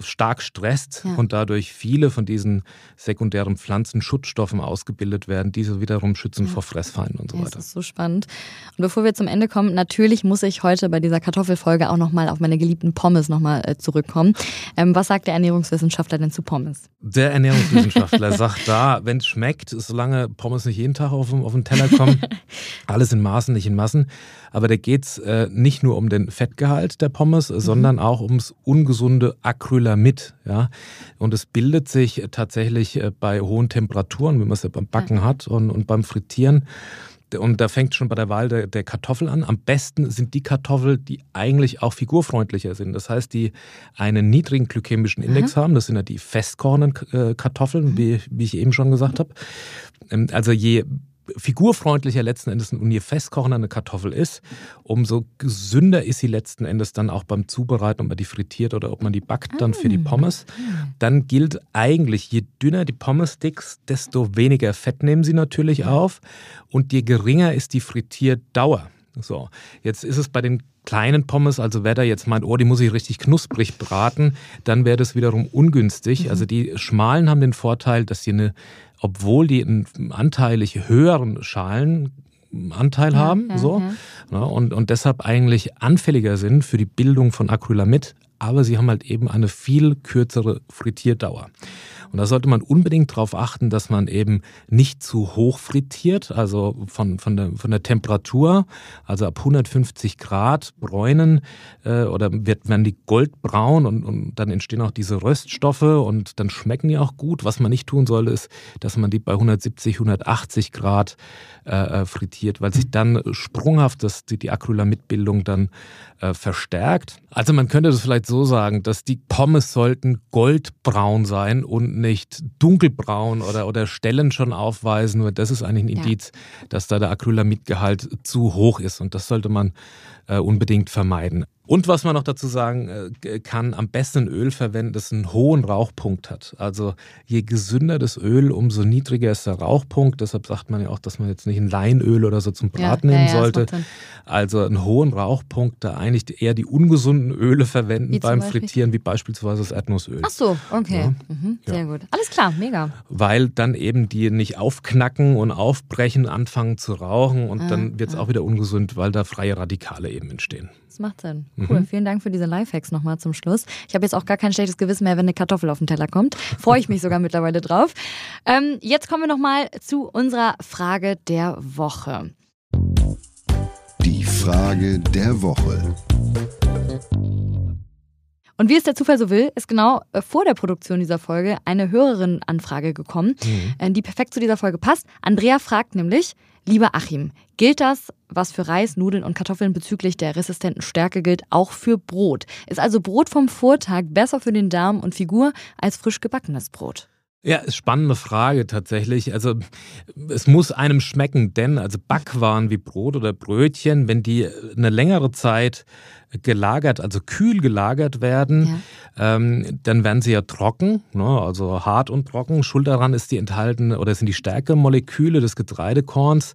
stark 0.01 0.43
stresst 0.43 1.03
ja. 1.05 1.15
und 1.15 1.33
dadurch 1.33 1.73
viele 1.73 2.11
von 2.11 2.27
diesen 2.27 2.63
sekundären 2.97 3.57
Pflanzenschutzstoffen 3.57 4.61
ausgebildet 4.61 5.29
werden, 5.29 5.53
diese 5.53 5.81
wiederum 5.81 6.15
schützen 6.15 6.47
ja. 6.47 6.53
vor 6.53 6.63
Fressfeinden 6.63 7.21
und 7.21 7.31
so 7.31 7.39
weiter. 7.39 7.51
Das 7.51 7.67
ist 7.67 7.73
so 7.73 7.83
spannend. 7.83 8.27
Und 8.77 8.83
bevor 8.83 9.05
wir 9.05 9.15
zum 9.15 9.26
Ende 9.27 9.49
kommen, 9.49 9.75
natürlich 9.75 10.25
muss 10.25 10.43
ich 10.43 10.63
heute 10.63 10.89
bei 10.89 11.01
dieser 11.01 11.21
Kartoffelfolge 11.21 11.91
auch 11.91 11.97
nochmal 11.97 12.29
auf 12.29 12.41
meine 12.41 12.59
geliebten 12.59 12.93
Pommes 12.93 13.29
nochmal 13.29 13.63
äh, 13.65 13.77
zurückkommen. 13.77 14.35
Ähm, 14.77 14.95
was 14.95 15.09
sagt 15.09 15.27
der 15.27 15.35
Ernährungswissenschaftler 15.35 16.19
denn 16.19 16.31
zu 16.31 16.43
Pommes? 16.43 16.91
Der 17.01 17.33
Ernährungswissenschaftler 17.33 18.33
sagt 18.37 18.67
da, 18.67 19.01
wenn 19.05 19.19
es 19.19 19.27
schmeckt, 19.27 19.71
solange 19.71 20.29
Pommes 20.29 20.65
nicht 20.65 20.77
jeden 20.77 20.95
Tag 20.95 21.13
auf, 21.13 21.33
auf 21.33 21.53
den 21.53 21.65
Teller 21.65 21.89
kommen, 21.89 22.21
alles 22.87 23.13
in 23.13 23.21
Maßen, 23.21 23.55
nicht 23.55 23.67
in 23.67 23.75
Massen. 23.75 24.09
Aber 24.51 24.69
da 24.69 24.77
geht 24.77 25.05
es 25.05 25.19
äh, 25.19 25.49
nicht 25.51 25.83
nur 25.83 25.97
um 25.97 26.09
den 26.09 26.31
Fettgehalt 26.31 27.03
der 27.03 27.09
Pommes, 27.09 27.51
mhm. 27.51 27.61
sondern 27.61 27.99
auch 27.99 28.21
ums 28.21 28.55
ungesunde 28.65 29.37
Acrylamid. 29.43 30.35
Ja? 30.45 30.71
Und 31.19 31.35
es 31.35 31.47
bildet 31.47 31.89
sich 31.89 32.23
tatsächlich 32.31 33.01
äh, 33.01 33.11
bei 33.19 33.41
hohen 33.41 33.69
Temperaturen, 33.69 34.37
wie 34.41 34.45
man 34.45 34.53
es 34.53 34.63
ja 34.63 34.71
beim 34.71 34.87
Backen 34.87 35.19
ja. 35.19 35.25
hat 35.25 35.47
und, 35.47 35.71
und 35.71 35.87
beim 35.87 36.05
Frittieren. 36.05 36.65
Und 37.35 37.61
da 37.61 37.69
fängt 37.69 37.95
schon 37.95 38.09
bei 38.09 38.15
der 38.15 38.29
Wahl 38.29 38.49
der, 38.49 38.67
der, 38.69 38.85
Kartoffel 38.85 39.29
an. 39.29 39.43
Am 39.43 39.59
besten 39.59 40.11
sind 40.11 40.33
die 40.35 40.43
Kartoffeln, 40.43 41.05
die 41.05 41.21
eigentlich 41.33 41.83
auch 41.83 41.93
figurfreundlicher 41.93 42.75
sind. 42.77 42.93
Das 42.93 43.11
heißt, 43.11 43.33
die 43.33 43.53
einen 43.97 44.31
niedrigen 44.31 44.69
glykämischen 44.69 45.25
Index 45.25 45.57
mhm. 45.57 45.61
haben. 45.61 45.75
Das 45.75 45.87
sind 45.87 45.97
ja 45.97 46.03
die 46.03 46.19
festkochenden 46.19 46.95
äh, 47.13 47.35
Kartoffeln, 47.35 47.93
mhm. 47.93 47.99
wie, 47.99 48.21
wie 48.31 48.45
ich 48.45 48.57
eben 48.57 48.73
schon 48.73 48.93
gesagt 48.93 49.19
habe. 49.19 49.31
Ähm, 50.11 50.29
also 50.31 50.53
je 50.53 50.85
figurfreundlicher 51.37 52.23
letzten 52.23 52.51
Endes 52.51 52.73
und 52.73 52.91
je 52.91 53.01
festkochender 53.01 53.57
eine 53.57 53.69
Kartoffel 53.69 54.13
ist, 54.13 54.43
umso 54.83 55.27
gesünder 55.39 56.05
ist 56.05 56.19
sie 56.19 56.27
letzten 56.27 56.65
Endes 56.65 56.93
dann 56.93 57.11
auch 57.11 57.25
beim 57.25 57.49
Zubereiten, 57.49 58.03
ob 58.03 58.09
man 58.09 58.17
die 58.17 58.25
frittiert 58.25 58.75
oder 58.75 58.93
ob 58.93 59.03
man 59.03 59.13
die 59.13 59.21
backt 59.21 59.61
dann 59.61 59.75
für 59.75 59.89
die 59.89 59.99
ah. 59.99 60.09
Pommes. 60.09 60.47
Dann 60.99 61.27
gilt 61.27 61.61
eigentlich, 61.73 62.31
je 62.31 62.45
dünner 62.63 62.85
die 62.85 62.93
Pommes-Sticks, 62.93 63.81
desto 63.89 64.37
weniger 64.37 64.73
Fett 64.75 65.03
nehmen 65.03 65.25
sie 65.25 65.35
natürlich 65.35 65.85
auf 65.85 66.21
und 66.71 66.93
je 66.93 67.03
geringer 67.03 67.55
ist 67.55 67.73
die 67.73 67.81
Frittierdauer. 67.81 68.91
So, 69.21 69.49
jetzt 69.83 70.05
ist 70.05 70.19
es 70.19 70.29
bei 70.29 70.43
den 70.43 70.63
kleinen 70.85 71.27
Pommes, 71.27 71.59
also 71.59 71.85
wer 71.85 71.95
da 71.95 72.03
jetzt 72.03 72.27
meint, 72.27 72.45
oh, 72.45 72.57
die 72.57 72.65
muss 72.65 72.81
ich 72.81 72.93
richtig 72.93 73.19
knusprig 73.19 73.79
braten, 73.79 74.37
dann 74.65 74.85
wäre 74.85 74.97
das 74.97 75.15
wiederum 75.15 75.47
ungünstig. 75.47 76.25
Mhm. 76.25 76.31
Also 76.31 76.47
die 76.47 76.73
schmalen 76.77 77.31
haben 77.31 77.41
den 77.41 77.53
Vorteil, 77.53 78.05
dass 78.05 78.23
sie 78.23 78.33
eine 78.33 78.55
obwohl 79.01 79.47
die 79.47 79.65
einen 79.65 79.87
anteilig 80.11 80.89
höheren 80.89 81.43
Schalenanteil 81.43 83.13
ja, 83.13 83.19
haben, 83.19 83.49
ja, 83.51 83.59
so, 83.59 83.83
ja. 84.31 84.39
und, 84.39 84.73
und 84.73 84.91
deshalb 84.91 85.25
eigentlich 85.25 85.81
anfälliger 85.81 86.37
sind 86.37 86.65
für 86.65 86.77
die 86.77 86.87
Bildung 86.87 87.33
von 87.33 87.51
Acrylamid, 87.51 88.15
aber 88.39 88.65
sie 88.65 88.79
haben 88.79 88.89
halt 88.89 89.05
eben 89.05 89.29
eine 89.29 89.49
viel 89.49 89.97
kürzere 89.97 90.61
Frittierdauer. 90.71 91.49
Und 92.17 92.21
da 92.21 92.27
sollte 92.27 92.49
man 92.49 92.63
unbedingt 92.63 93.11
darauf 93.11 93.35
achten, 93.35 93.69
dass 93.69 93.91
man 93.91 94.09
eben 94.09 94.41
nicht 94.71 95.03
zu 95.03 95.37
hoch 95.37 95.59
frittiert, 95.59 96.33
also 96.33 96.75
von, 96.87 97.19
von, 97.19 97.37
der, 97.37 97.53
von 97.57 97.71
der 97.71 97.83
Temperatur, 97.83 98.65
also 99.05 99.27
ab 99.27 99.41
150 99.41 100.17
Grad 100.17 100.71
bräunen 100.81 101.43
äh, 101.85 102.05
oder 102.05 102.31
wird, 102.33 102.71
werden 102.71 102.85
die 102.85 102.97
goldbraun 103.05 103.85
und, 103.85 104.03
und 104.03 104.33
dann 104.37 104.51
entstehen 104.51 104.81
auch 104.81 104.93
diese 104.93 105.23
Röststoffe 105.23 105.83
und 105.83 106.41
dann 106.41 106.49
schmecken 106.49 106.89
die 106.89 106.97
auch 106.97 107.19
gut. 107.19 107.45
Was 107.45 107.61
man 107.61 107.69
nicht 107.69 107.87
tun 107.87 108.07
soll, 108.07 108.29
ist, 108.29 108.49
dass 108.81 108.97
man 108.97 109.11
die 109.11 109.19
bei 109.19 109.33
170, 109.33 109.97
180 109.97 110.73
Grad 110.73 111.19
äh, 111.67 111.73
äh, 111.73 112.07
frittiert, 112.07 112.63
weil 112.63 112.73
sich 112.73 112.91
dann 112.91 113.21
sprunghaft 113.33 114.03
das, 114.03 114.25
die, 114.25 114.39
die 114.39 114.51
Acrylamidbildung 114.51 115.45
dann 115.45 115.69
äh, 116.21 116.33
verstärkt. 116.33 117.19
Also 117.29 117.53
man 117.53 117.69
könnte 117.69 117.91
das 117.91 118.01
vielleicht 118.01 118.25
so 118.25 118.45
sagen, 118.45 118.83
dass 118.83 119.05
die 119.05 119.17
Pommes 119.17 119.73
sollten 119.73 120.23
goldbraun 120.31 121.27
sein 121.27 121.65
und 121.65 121.97
nicht 122.07 122.43
dunkelbraun 122.59 123.43
oder, 123.43 123.67
oder 123.67 123.87
Stellen 123.87 124.33
schon 124.33 124.53
aufweisen. 124.53 125.21
Nur 125.21 125.33
das 125.33 125.51
ist 125.51 125.63
eigentlich 125.63 125.85
ein 125.85 126.03
Indiz, 126.05 126.33
ja. 126.35 126.67
dass 126.69 126.87
da 126.87 126.99
der 126.99 127.11
Acrylamidgehalt 127.11 128.09
zu 128.23 128.55
hoch 128.55 128.81
ist 128.81 129.01
und 129.01 129.15
das 129.15 129.29
sollte 129.29 129.49
man 129.49 129.73
äh, 130.27 130.39
unbedingt 130.39 130.91
vermeiden. 130.91 131.45
Und 131.67 131.89
was 131.89 132.05
man 132.05 132.15
noch 132.15 132.23
dazu 132.23 132.47
sagen 132.47 133.13
äh, 133.25 133.41
kann, 133.41 133.75
am 133.75 133.89
besten 133.89 134.29
Öl 134.29 134.51
verwenden, 134.51 134.93
das 134.93 135.13
einen 135.13 135.33
hohen 135.33 135.65
Rauchpunkt 135.65 136.31
hat. 136.31 136.55
Also 136.59 136.95
je 137.27 137.43
gesünder 137.43 137.99
das 137.99 138.17
Öl, 138.17 138.53
umso 138.53 138.85
niedriger 138.85 139.33
ist 139.33 139.47
der 139.47 139.55
Rauchpunkt. 139.55 140.21
Deshalb 140.21 140.47
sagt 140.47 140.71
man 140.71 140.81
ja 140.81 140.89
auch, 140.89 140.99
dass 140.99 141.19
man 141.19 141.29
jetzt 141.29 141.47
nicht 141.47 141.59
ein 141.59 141.69
Leinöl 141.69 142.25
oder 142.25 142.41
so 142.41 142.53
zum 142.53 142.71
Braten 142.71 143.11
ja, 143.11 143.17
nehmen 143.17 143.29
ja, 143.29 143.41
sollte. 143.41 143.67
Also 144.25 144.65
einen 144.65 144.85
hohen 144.85 145.13
Rauchpunkt, 145.13 145.77
da 145.81 145.97
eigentlich 145.97 146.41
eher 146.41 146.55
die 146.55 146.65
ungesunden 146.65 147.33
Öle 147.33 147.67
verwenden 147.67 148.13
wie 148.13 148.21
beim 148.21 148.43
Frittieren, 148.43 148.93
wie 148.93 148.99
beispielsweise 148.99 149.63
das 149.63 149.73
Erdnussöl. 149.73 150.21
Ach 150.25 150.31
so, 150.31 150.57
okay. 150.71 151.15
Mhm, 151.29 151.59
sehr 151.67 151.85
gut. 151.85 152.03
Alles 152.11 152.31
klar, 152.31 152.53
mega. 152.59 152.91
Weil 153.09 153.49
dann 153.49 153.75
eben 153.75 154.09
die 154.09 154.31
nicht 154.31 154.59
aufknacken 154.59 155.37
und 155.37 155.51
aufbrechen, 155.51 156.27
anfangen 156.27 156.79
zu 156.79 156.95
rauchen 156.95 157.49
und 157.49 157.61
ah, 157.63 157.69
dann 157.69 157.99
wird 157.99 158.11
es 158.11 158.17
ah. 158.17 158.21
auch 158.21 158.29
wieder 158.29 158.45
ungesund, 158.45 158.97
weil 158.97 159.13
da 159.13 159.25
freie 159.25 159.57
Radikale 159.57 160.11
eben 160.11 160.31
entstehen. 160.31 160.71
Das 160.97 160.99
macht 160.99 161.21
Sinn. 161.21 161.45
Cool. 161.57 161.81
Mhm. 161.81 161.87
Vielen 161.87 162.05
Dank 162.05 162.23
für 162.23 162.31
diese 162.31 162.45
Lifehacks 162.45 162.93
nochmal 162.93 163.19
zum 163.19 163.33
Schluss. 163.33 163.65
Ich 163.89 163.95
habe 163.95 164.05
jetzt 164.05 164.15
auch 164.15 164.25
gar 164.25 164.37
kein 164.37 164.53
schlechtes 164.53 164.77
Gewissen 164.77 165.05
mehr, 165.05 165.17
wenn 165.17 165.25
eine 165.25 165.35
Kartoffel 165.35 165.71
auf 165.71 165.79
den 165.79 165.87
Teller 165.87 166.07
kommt. 166.07 166.35
Freue 166.35 166.79
ich 166.79 166.89
mich 166.89 167.01
sogar 167.01 167.19
mittlerweile 167.19 167.61
drauf. 167.61 167.93
Ähm, 168.45 168.79
jetzt 168.81 169.09
kommen 169.09 169.23
wir 169.23 169.29
nochmal 169.29 169.69
zu 169.81 170.09
unserer 170.09 170.55
Frage 170.61 171.17
der 171.29 171.57
Woche. 171.59 172.31
Die 174.05 174.25
Frage 174.25 175.01
der 175.01 175.43
Woche. 175.43 175.95
Und 178.59 178.71
wie 178.71 178.77
es 178.77 178.85
der 178.85 178.95
Zufall 178.95 179.19
so 179.19 179.29
will, 179.29 179.51
ist 179.55 179.69
genau 179.69 180.01
äh, 180.13 180.23
vor 180.23 180.45
der 180.45 180.55
Produktion 180.55 180.99
dieser 180.99 181.19
Folge 181.19 181.59
eine 181.65 181.91
Hörerin-Anfrage 181.91 182.95
gekommen, 182.95 183.35
mhm. 183.45 183.75
Äh, 183.79 183.91
die 183.91 184.03
perfekt 184.03 184.33
zu 184.33 184.41
dieser 184.41 184.57
Folge 184.57 184.79
passt. 184.79 185.07
Andrea 185.21 185.59
fragt 185.59 185.95
nämlich, 185.95 186.35
lieber 186.67 186.95
Achim, 186.95 187.33
gilt 187.57 187.81
das 187.81 188.13
was 188.29 188.53
für 188.53 188.69
Reis, 188.69 188.97
Nudeln 188.97 189.25
und 189.25 189.35
Kartoffeln 189.35 189.73
bezüglich 189.73 190.17
der 190.17 190.37
resistenten 190.37 190.83
Stärke 190.83 191.23
gilt, 191.23 191.43
auch 191.51 191.71
für 191.73 191.99
Brot. 191.99 192.45
Ist 192.67 192.81
also 192.81 193.01
Brot 193.01 193.29
vom 193.29 193.49
Vortag 193.49 194.05
besser 194.09 194.41
für 194.41 194.53
den 194.53 194.69
Darm 194.69 195.01
und 195.01 195.15
Figur 195.15 195.53
als 195.81 195.97
frisch 195.97 196.21
gebackenes 196.21 196.71
Brot? 196.71 197.09
Ja, 197.47 197.59
ist 197.59 197.77
spannende 197.77 198.17
Frage 198.17 198.67
tatsächlich. 198.67 199.33
Also 199.33 199.55
es 200.29 200.49
muss 200.49 200.73
einem 200.73 201.01
schmecken, 201.01 201.55
denn 201.55 201.79
also 201.79 201.97
Backwaren 202.05 202.71
wie 202.71 202.77
Brot 202.77 203.15
oder 203.15 203.33
Brötchen, 203.33 204.09
wenn 204.09 204.25
die 204.25 204.49
eine 204.77 204.91
längere 204.91 205.31
Zeit 205.31 205.85
gelagert, 206.43 207.01
also 207.01 207.21
kühl 207.25 207.61
gelagert 207.61 208.21
werden, 208.21 208.83
ja. 209.17 209.37
ähm, 209.37 209.79
dann 209.85 210.03
werden 210.03 210.23
sie 210.23 210.33
ja 210.33 210.43
trocken, 210.43 211.05
ne, 211.13 211.41
also 211.41 211.87
hart 211.87 212.11
und 212.11 212.27
trocken. 212.27 212.65
Schuld 212.65 212.89
daran 212.89 213.15
ist 213.15 213.31
die 213.31 213.39
enthaltene 213.39 214.01
oder 214.01 214.13
sind 214.13 214.27
die 214.27 214.33
Stärkemoleküle 214.33 215.41
des 215.41 215.55
Getreidekorns 215.55 216.55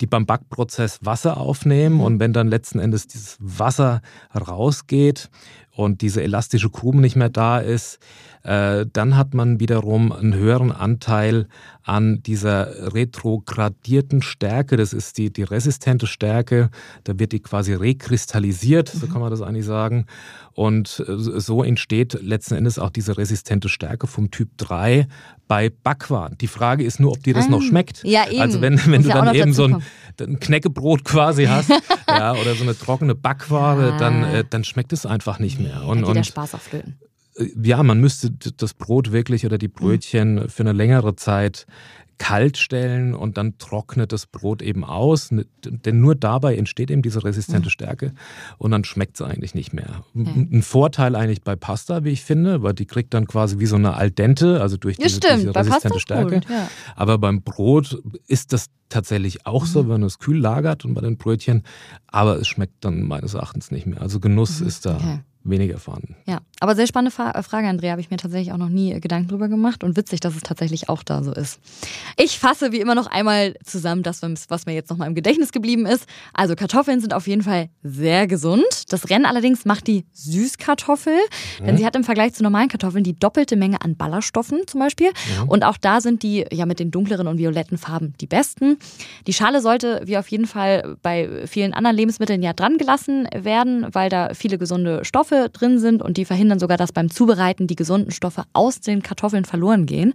die 0.00 0.06
beim 0.06 0.26
Backprozess 0.26 1.00
Wasser 1.02 1.36
aufnehmen. 1.36 1.96
Mhm. 1.96 2.00
Und 2.00 2.20
wenn 2.20 2.32
dann 2.32 2.48
letzten 2.48 2.78
Endes 2.78 3.06
dieses 3.06 3.36
Wasser 3.40 4.00
rausgeht 4.34 5.30
und 5.70 6.00
diese 6.02 6.22
elastische 6.22 6.70
Krume 6.70 7.00
nicht 7.00 7.16
mehr 7.16 7.28
da 7.28 7.58
ist, 7.58 7.96
äh, 7.96 7.98
dann 8.44 9.16
hat 9.16 9.32
man 9.32 9.58
wiederum 9.58 10.12
einen 10.12 10.34
höheren 10.34 10.70
Anteil 10.70 11.46
an 11.82 12.22
dieser 12.22 12.94
retrogradierten 12.94 14.22
Stärke. 14.22 14.76
Das 14.76 14.92
ist 14.92 15.18
die, 15.18 15.32
die 15.32 15.42
resistente 15.42 16.06
Stärke. 16.06 16.70
Da 17.04 17.18
wird 17.18 17.32
die 17.32 17.40
quasi 17.40 17.74
rekristallisiert, 17.74 18.88
so 18.88 19.06
kann 19.06 19.20
man 19.20 19.30
das 19.30 19.42
eigentlich 19.42 19.66
sagen. 19.66 20.06
Und 20.52 21.04
äh, 21.06 21.16
so 21.16 21.62
entsteht 21.62 22.18
letzten 22.22 22.54
Endes 22.54 22.78
auch 22.78 22.90
diese 22.90 23.18
resistente 23.18 23.68
Stärke 23.68 24.06
vom 24.06 24.30
Typ 24.30 24.50
3 24.56 25.06
bei 25.46 25.70
Backwaren. 25.70 26.38
Die 26.38 26.46
Frage 26.46 26.84
ist 26.84 27.00
nur, 27.00 27.12
ob 27.12 27.22
dir 27.22 27.34
das 27.34 27.46
ah, 27.46 27.50
noch 27.50 27.62
schmeckt. 27.62 28.02
Ja, 28.04 28.28
eben. 28.30 28.40
Also 28.40 28.60
wenn, 28.60 28.80
wenn 28.86 29.02
du 29.02 29.08
ja 29.08 29.22
dann 29.22 29.34
eben 29.34 29.52
so 29.52 29.64
ein, 29.64 29.82
ein, 30.20 30.40
Knäckebrot 30.40 31.04
quasi 31.04 31.44
hast 31.50 31.70
ja, 32.08 32.32
oder 32.32 32.54
so 32.54 32.62
eine 32.62 32.76
trockene 32.76 33.14
Backware, 33.14 33.90
ja. 33.90 33.98
dann, 33.98 34.24
äh, 34.24 34.44
dann 34.48 34.64
schmeckt 34.64 34.92
es 34.92 35.04
einfach 35.04 35.38
nicht 35.38 35.60
mehr. 35.60 35.84
Und, 35.84 36.00
ja, 36.00 36.06
und 36.06 36.14
der 36.14 36.24
Spaß 36.24 36.54
auf 36.54 36.62
Flöten 36.62 36.98
äh, 37.00 37.13
ja, 37.62 37.82
man 37.82 38.00
müsste 38.00 38.30
das 38.30 38.74
Brot 38.74 39.12
wirklich 39.12 39.44
oder 39.44 39.58
die 39.58 39.68
Brötchen 39.68 40.48
für 40.48 40.62
eine 40.62 40.72
längere 40.72 41.16
Zeit 41.16 41.66
kalt 42.18 42.56
stellen 42.58 43.14
und 43.14 43.36
dann 43.36 43.58
trocknet 43.58 44.12
das 44.12 44.26
Brot 44.26 44.62
eben 44.62 44.84
aus. 44.84 45.30
Denn 45.64 46.00
nur 46.00 46.14
dabei 46.14 46.56
entsteht 46.56 46.90
eben 46.90 47.02
diese 47.02 47.24
resistente 47.24 47.70
Stärke 47.70 48.12
und 48.58 48.70
dann 48.70 48.84
schmeckt 48.84 49.16
es 49.16 49.22
eigentlich 49.22 49.54
nicht 49.54 49.72
mehr. 49.72 50.04
Ein 50.14 50.62
Vorteil 50.62 51.16
eigentlich 51.16 51.42
bei 51.42 51.56
Pasta, 51.56 52.04
wie 52.04 52.10
ich 52.10 52.22
finde, 52.22 52.62
weil 52.62 52.74
die 52.74 52.86
kriegt 52.86 53.14
dann 53.14 53.26
quasi 53.26 53.58
wie 53.58 53.66
so 53.66 53.76
eine 53.76 53.94
Al 53.94 54.12
dente, 54.12 54.60
also 54.60 54.76
durch 54.76 54.96
diese, 54.96 55.20
ja, 55.22 55.36
diese 55.36 55.54
resistente 55.54 56.00
Stärke. 56.00 56.34
Gut, 56.36 56.50
ja. 56.50 56.68
Aber 56.94 57.18
beim 57.18 57.42
Brot 57.42 58.00
ist 58.28 58.52
das 58.52 58.66
tatsächlich 58.88 59.44
auch 59.44 59.62
mhm. 59.62 59.68
so, 59.68 59.80
wenn 59.80 60.00
man 60.00 60.04
es 60.04 60.20
kühl 60.20 60.38
lagert 60.38 60.84
und 60.84 60.94
bei 60.94 61.00
den 61.00 61.16
Brötchen, 61.16 61.64
aber 62.06 62.38
es 62.38 62.46
schmeckt 62.46 62.84
dann 62.84 63.02
meines 63.02 63.34
Erachtens 63.34 63.72
nicht 63.72 63.86
mehr. 63.86 64.00
Also 64.00 64.20
Genuss 64.20 64.60
mhm. 64.60 64.68
ist 64.68 64.86
da. 64.86 64.96
Okay 64.96 65.20
weniger 65.44 65.78
vorhanden. 65.78 66.16
Ja, 66.26 66.40
aber 66.60 66.74
sehr 66.74 66.86
spannende 66.86 67.10
Fra 67.10 67.42
Frage, 67.42 67.68
Andrea, 67.68 67.92
habe 67.92 68.00
ich 68.00 68.10
mir 68.10 68.16
tatsächlich 68.16 68.52
auch 68.52 68.58
noch 68.58 68.70
nie 68.70 68.98
Gedanken 68.98 69.28
drüber 69.28 69.48
gemacht 69.48 69.84
und 69.84 69.96
witzig, 69.96 70.20
dass 70.20 70.34
es 70.34 70.42
tatsächlich 70.42 70.88
auch 70.88 71.02
da 71.02 71.22
so 71.22 71.32
ist. 71.32 71.60
Ich 72.16 72.38
fasse 72.38 72.72
wie 72.72 72.80
immer 72.80 72.94
noch 72.94 73.06
einmal 73.06 73.54
zusammen 73.62 74.02
das, 74.02 74.22
was 74.48 74.66
mir 74.66 74.72
jetzt 74.72 74.88
noch 74.90 74.96
mal 74.96 75.06
im 75.06 75.14
Gedächtnis 75.14 75.52
geblieben 75.52 75.84
ist. 75.84 76.06
Also 76.32 76.56
Kartoffeln 76.56 77.00
sind 77.00 77.12
auf 77.12 77.26
jeden 77.26 77.42
Fall 77.42 77.68
sehr 77.82 78.26
gesund. 78.26 78.64
Das 78.88 79.10
Rennen 79.10 79.26
allerdings 79.26 79.66
macht 79.66 79.86
die 79.86 80.06
Süßkartoffel, 80.12 81.18
mhm. 81.60 81.66
denn 81.66 81.76
sie 81.76 81.84
hat 81.84 81.94
im 81.94 82.04
Vergleich 82.04 82.32
zu 82.32 82.42
normalen 82.42 82.68
Kartoffeln 82.68 83.04
die 83.04 83.18
doppelte 83.18 83.56
Menge 83.56 83.82
an 83.82 83.96
Ballaststoffen 83.96 84.62
zum 84.66 84.80
Beispiel. 84.80 85.10
Mhm. 85.42 85.48
Und 85.50 85.64
auch 85.64 85.76
da 85.76 86.00
sind 86.00 86.22
die 86.22 86.46
ja 86.50 86.64
mit 86.64 86.80
den 86.80 86.90
dunkleren 86.90 87.26
und 87.26 87.36
violetten 87.36 87.76
Farben 87.76 88.14
die 88.20 88.26
besten. 88.26 88.78
Die 89.26 89.34
Schale 89.34 89.60
sollte 89.60 90.00
wie 90.06 90.16
auf 90.16 90.28
jeden 90.28 90.46
Fall 90.46 90.96
bei 91.02 91.46
vielen 91.46 91.74
anderen 91.74 91.96
Lebensmitteln 91.96 92.42
ja 92.42 92.54
dran 92.54 92.78
gelassen 92.78 93.28
werden, 93.34 93.86
weil 93.92 94.08
da 94.08 94.30
viele 94.32 94.56
gesunde 94.56 95.04
Stoffe 95.04 95.33
Stoffe 95.34 95.50
drin 95.50 95.78
sind 95.78 96.02
und 96.02 96.16
die 96.16 96.24
verhindern 96.24 96.58
sogar, 96.58 96.76
dass 96.76 96.92
beim 96.92 97.10
Zubereiten 97.10 97.66
die 97.66 97.76
gesunden 97.76 98.10
Stoffe 98.10 98.44
aus 98.52 98.80
den 98.80 99.02
Kartoffeln 99.02 99.44
verloren 99.44 99.86
gehen. 99.86 100.14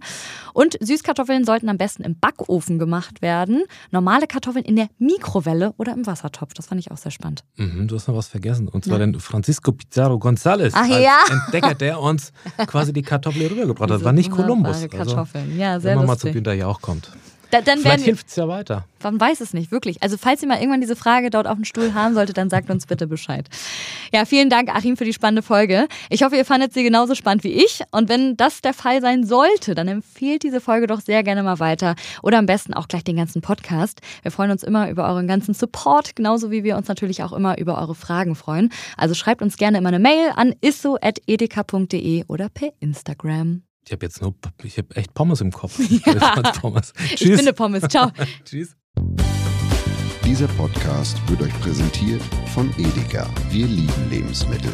Und 0.52 0.76
Süßkartoffeln 0.80 1.44
sollten 1.44 1.68
am 1.68 1.78
besten 1.78 2.02
im 2.02 2.18
Backofen 2.18 2.78
gemacht 2.78 3.22
werden. 3.22 3.64
Normale 3.90 4.26
Kartoffeln 4.26 4.64
in 4.64 4.76
der 4.76 4.88
Mikrowelle 4.98 5.72
oder 5.76 5.92
im 5.92 6.06
Wassertopf. 6.06 6.54
Das 6.54 6.66
fand 6.66 6.80
ich 6.80 6.90
auch 6.90 6.96
sehr 6.96 7.10
spannend. 7.10 7.44
Mhm, 7.56 7.88
du 7.88 7.94
hast 7.94 8.08
noch 8.08 8.16
was 8.16 8.28
vergessen. 8.28 8.68
Und 8.68 8.84
zwar 8.84 8.98
ja. 8.98 9.06
den 9.06 9.20
Francisco 9.20 9.72
Pizarro 9.72 10.16
González 10.16 10.72
Ach, 10.74 10.86
ja. 10.86 11.18
Entdecker, 11.30 11.74
der 11.74 12.00
uns 12.00 12.32
quasi 12.66 12.92
die 12.92 13.02
Kartoffel 13.02 13.42
hier 13.42 13.50
rübergebracht 13.50 13.90
hat. 13.90 14.04
War 14.04 14.12
nicht 14.12 14.30
Kolumbus. 14.30 14.76
Also, 14.76 14.88
Kartoffeln. 14.88 15.58
Ja, 15.58 15.80
sehr 15.80 15.92
wenn 15.92 15.98
man 15.98 16.06
lustig. 16.06 16.24
mal 16.24 16.30
zu 16.30 16.34
Günter 16.34 16.52
Jauch 16.54 16.80
kommt. 16.80 17.10
Da, 17.50 17.60
dann 17.60 17.80
Vielleicht 17.80 18.04
hilft 18.04 18.28
es 18.28 18.36
ja 18.36 18.46
weiter. 18.48 18.84
Man 19.02 19.18
weiß 19.18 19.40
es 19.40 19.54
nicht, 19.54 19.72
wirklich. 19.72 20.02
Also 20.02 20.16
falls 20.16 20.42
ihr 20.42 20.48
mal 20.48 20.58
irgendwann 20.58 20.80
diese 20.80 20.94
Frage 20.94 21.30
dort 21.30 21.46
auf 21.46 21.56
dem 21.56 21.64
Stuhl 21.64 21.94
haben 21.94 22.14
solltet, 22.14 22.36
dann 22.36 22.50
sagt 22.50 22.70
uns 22.70 22.86
bitte 22.86 23.06
Bescheid. 23.06 23.48
Ja, 24.12 24.24
vielen 24.24 24.50
Dank, 24.50 24.68
Achim, 24.74 24.96
für 24.96 25.04
die 25.04 25.12
spannende 25.12 25.42
Folge. 25.42 25.88
Ich 26.10 26.22
hoffe, 26.22 26.36
ihr 26.36 26.44
fandet 26.44 26.72
sie 26.74 26.82
genauso 26.82 27.14
spannend 27.14 27.44
wie 27.44 27.52
ich. 27.52 27.82
Und 27.90 28.08
wenn 28.08 28.36
das 28.36 28.60
der 28.60 28.74
Fall 28.74 29.00
sein 29.00 29.24
sollte, 29.24 29.74
dann 29.74 29.88
empfehlt 29.88 30.42
diese 30.42 30.60
Folge 30.60 30.86
doch 30.86 31.00
sehr 31.00 31.22
gerne 31.22 31.42
mal 31.42 31.58
weiter. 31.58 31.94
Oder 32.22 32.38
am 32.38 32.46
besten 32.46 32.74
auch 32.74 32.88
gleich 32.88 33.04
den 33.04 33.16
ganzen 33.16 33.42
Podcast. 33.42 34.00
Wir 34.22 34.30
freuen 34.30 34.50
uns 34.50 34.62
immer 34.62 34.90
über 34.90 35.08
euren 35.08 35.26
ganzen 35.26 35.54
Support, 35.54 36.14
genauso 36.16 36.50
wie 36.50 36.62
wir 36.62 36.76
uns 36.76 36.88
natürlich 36.88 37.22
auch 37.22 37.32
immer 37.32 37.58
über 37.58 37.78
eure 37.78 37.94
Fragen 37.94 38.34
freuen. 38.34 38.70
Also 38.96 39.14
schreibt 39.14 39.42
uns 39.42 39.56
gerne 39.56 39.78
immer 39.78 39.88
eine 39.88 39.98
Mail 39.98 40.30
an 40.36 40.54
isso.edeka.de 40.60 42.24
oder 42.26 42.48
per 42.48 42.72
Instagram. 42.80 43.62
Ich 43.86 43.92
habe 43.92 44.06
jetzt 44.06 44.20
nur, 44.20 44.34
ich 44.62 44.78
habe 44.78 44.94
echt 44.96 45.14
Pommes 45.14 45.40
im 45.40 45.50
Kopf. 45.50 45.78
Ja. 46.06 46.52
Pommes. 46.60 46.92
Tschüss. 46.94 47.20
Ich 47.20 47.36
finde 47.36 47.52
Pommes. 47.52 47.82
Ciao. 47.88 48.10
Tschüss. 48.44 48.76
Dieser 50.24 50.48
Podcast 50.48 51.16
wird 51.28 51.42
euch 51.42 51.60
präsentiert 51.60 52.22
von 52.54 52.70
Edeka. 52.78 53.28
Wir 53.50 53.66
lieben 53.66 54.10
Lebensmittel. 54.10 54.72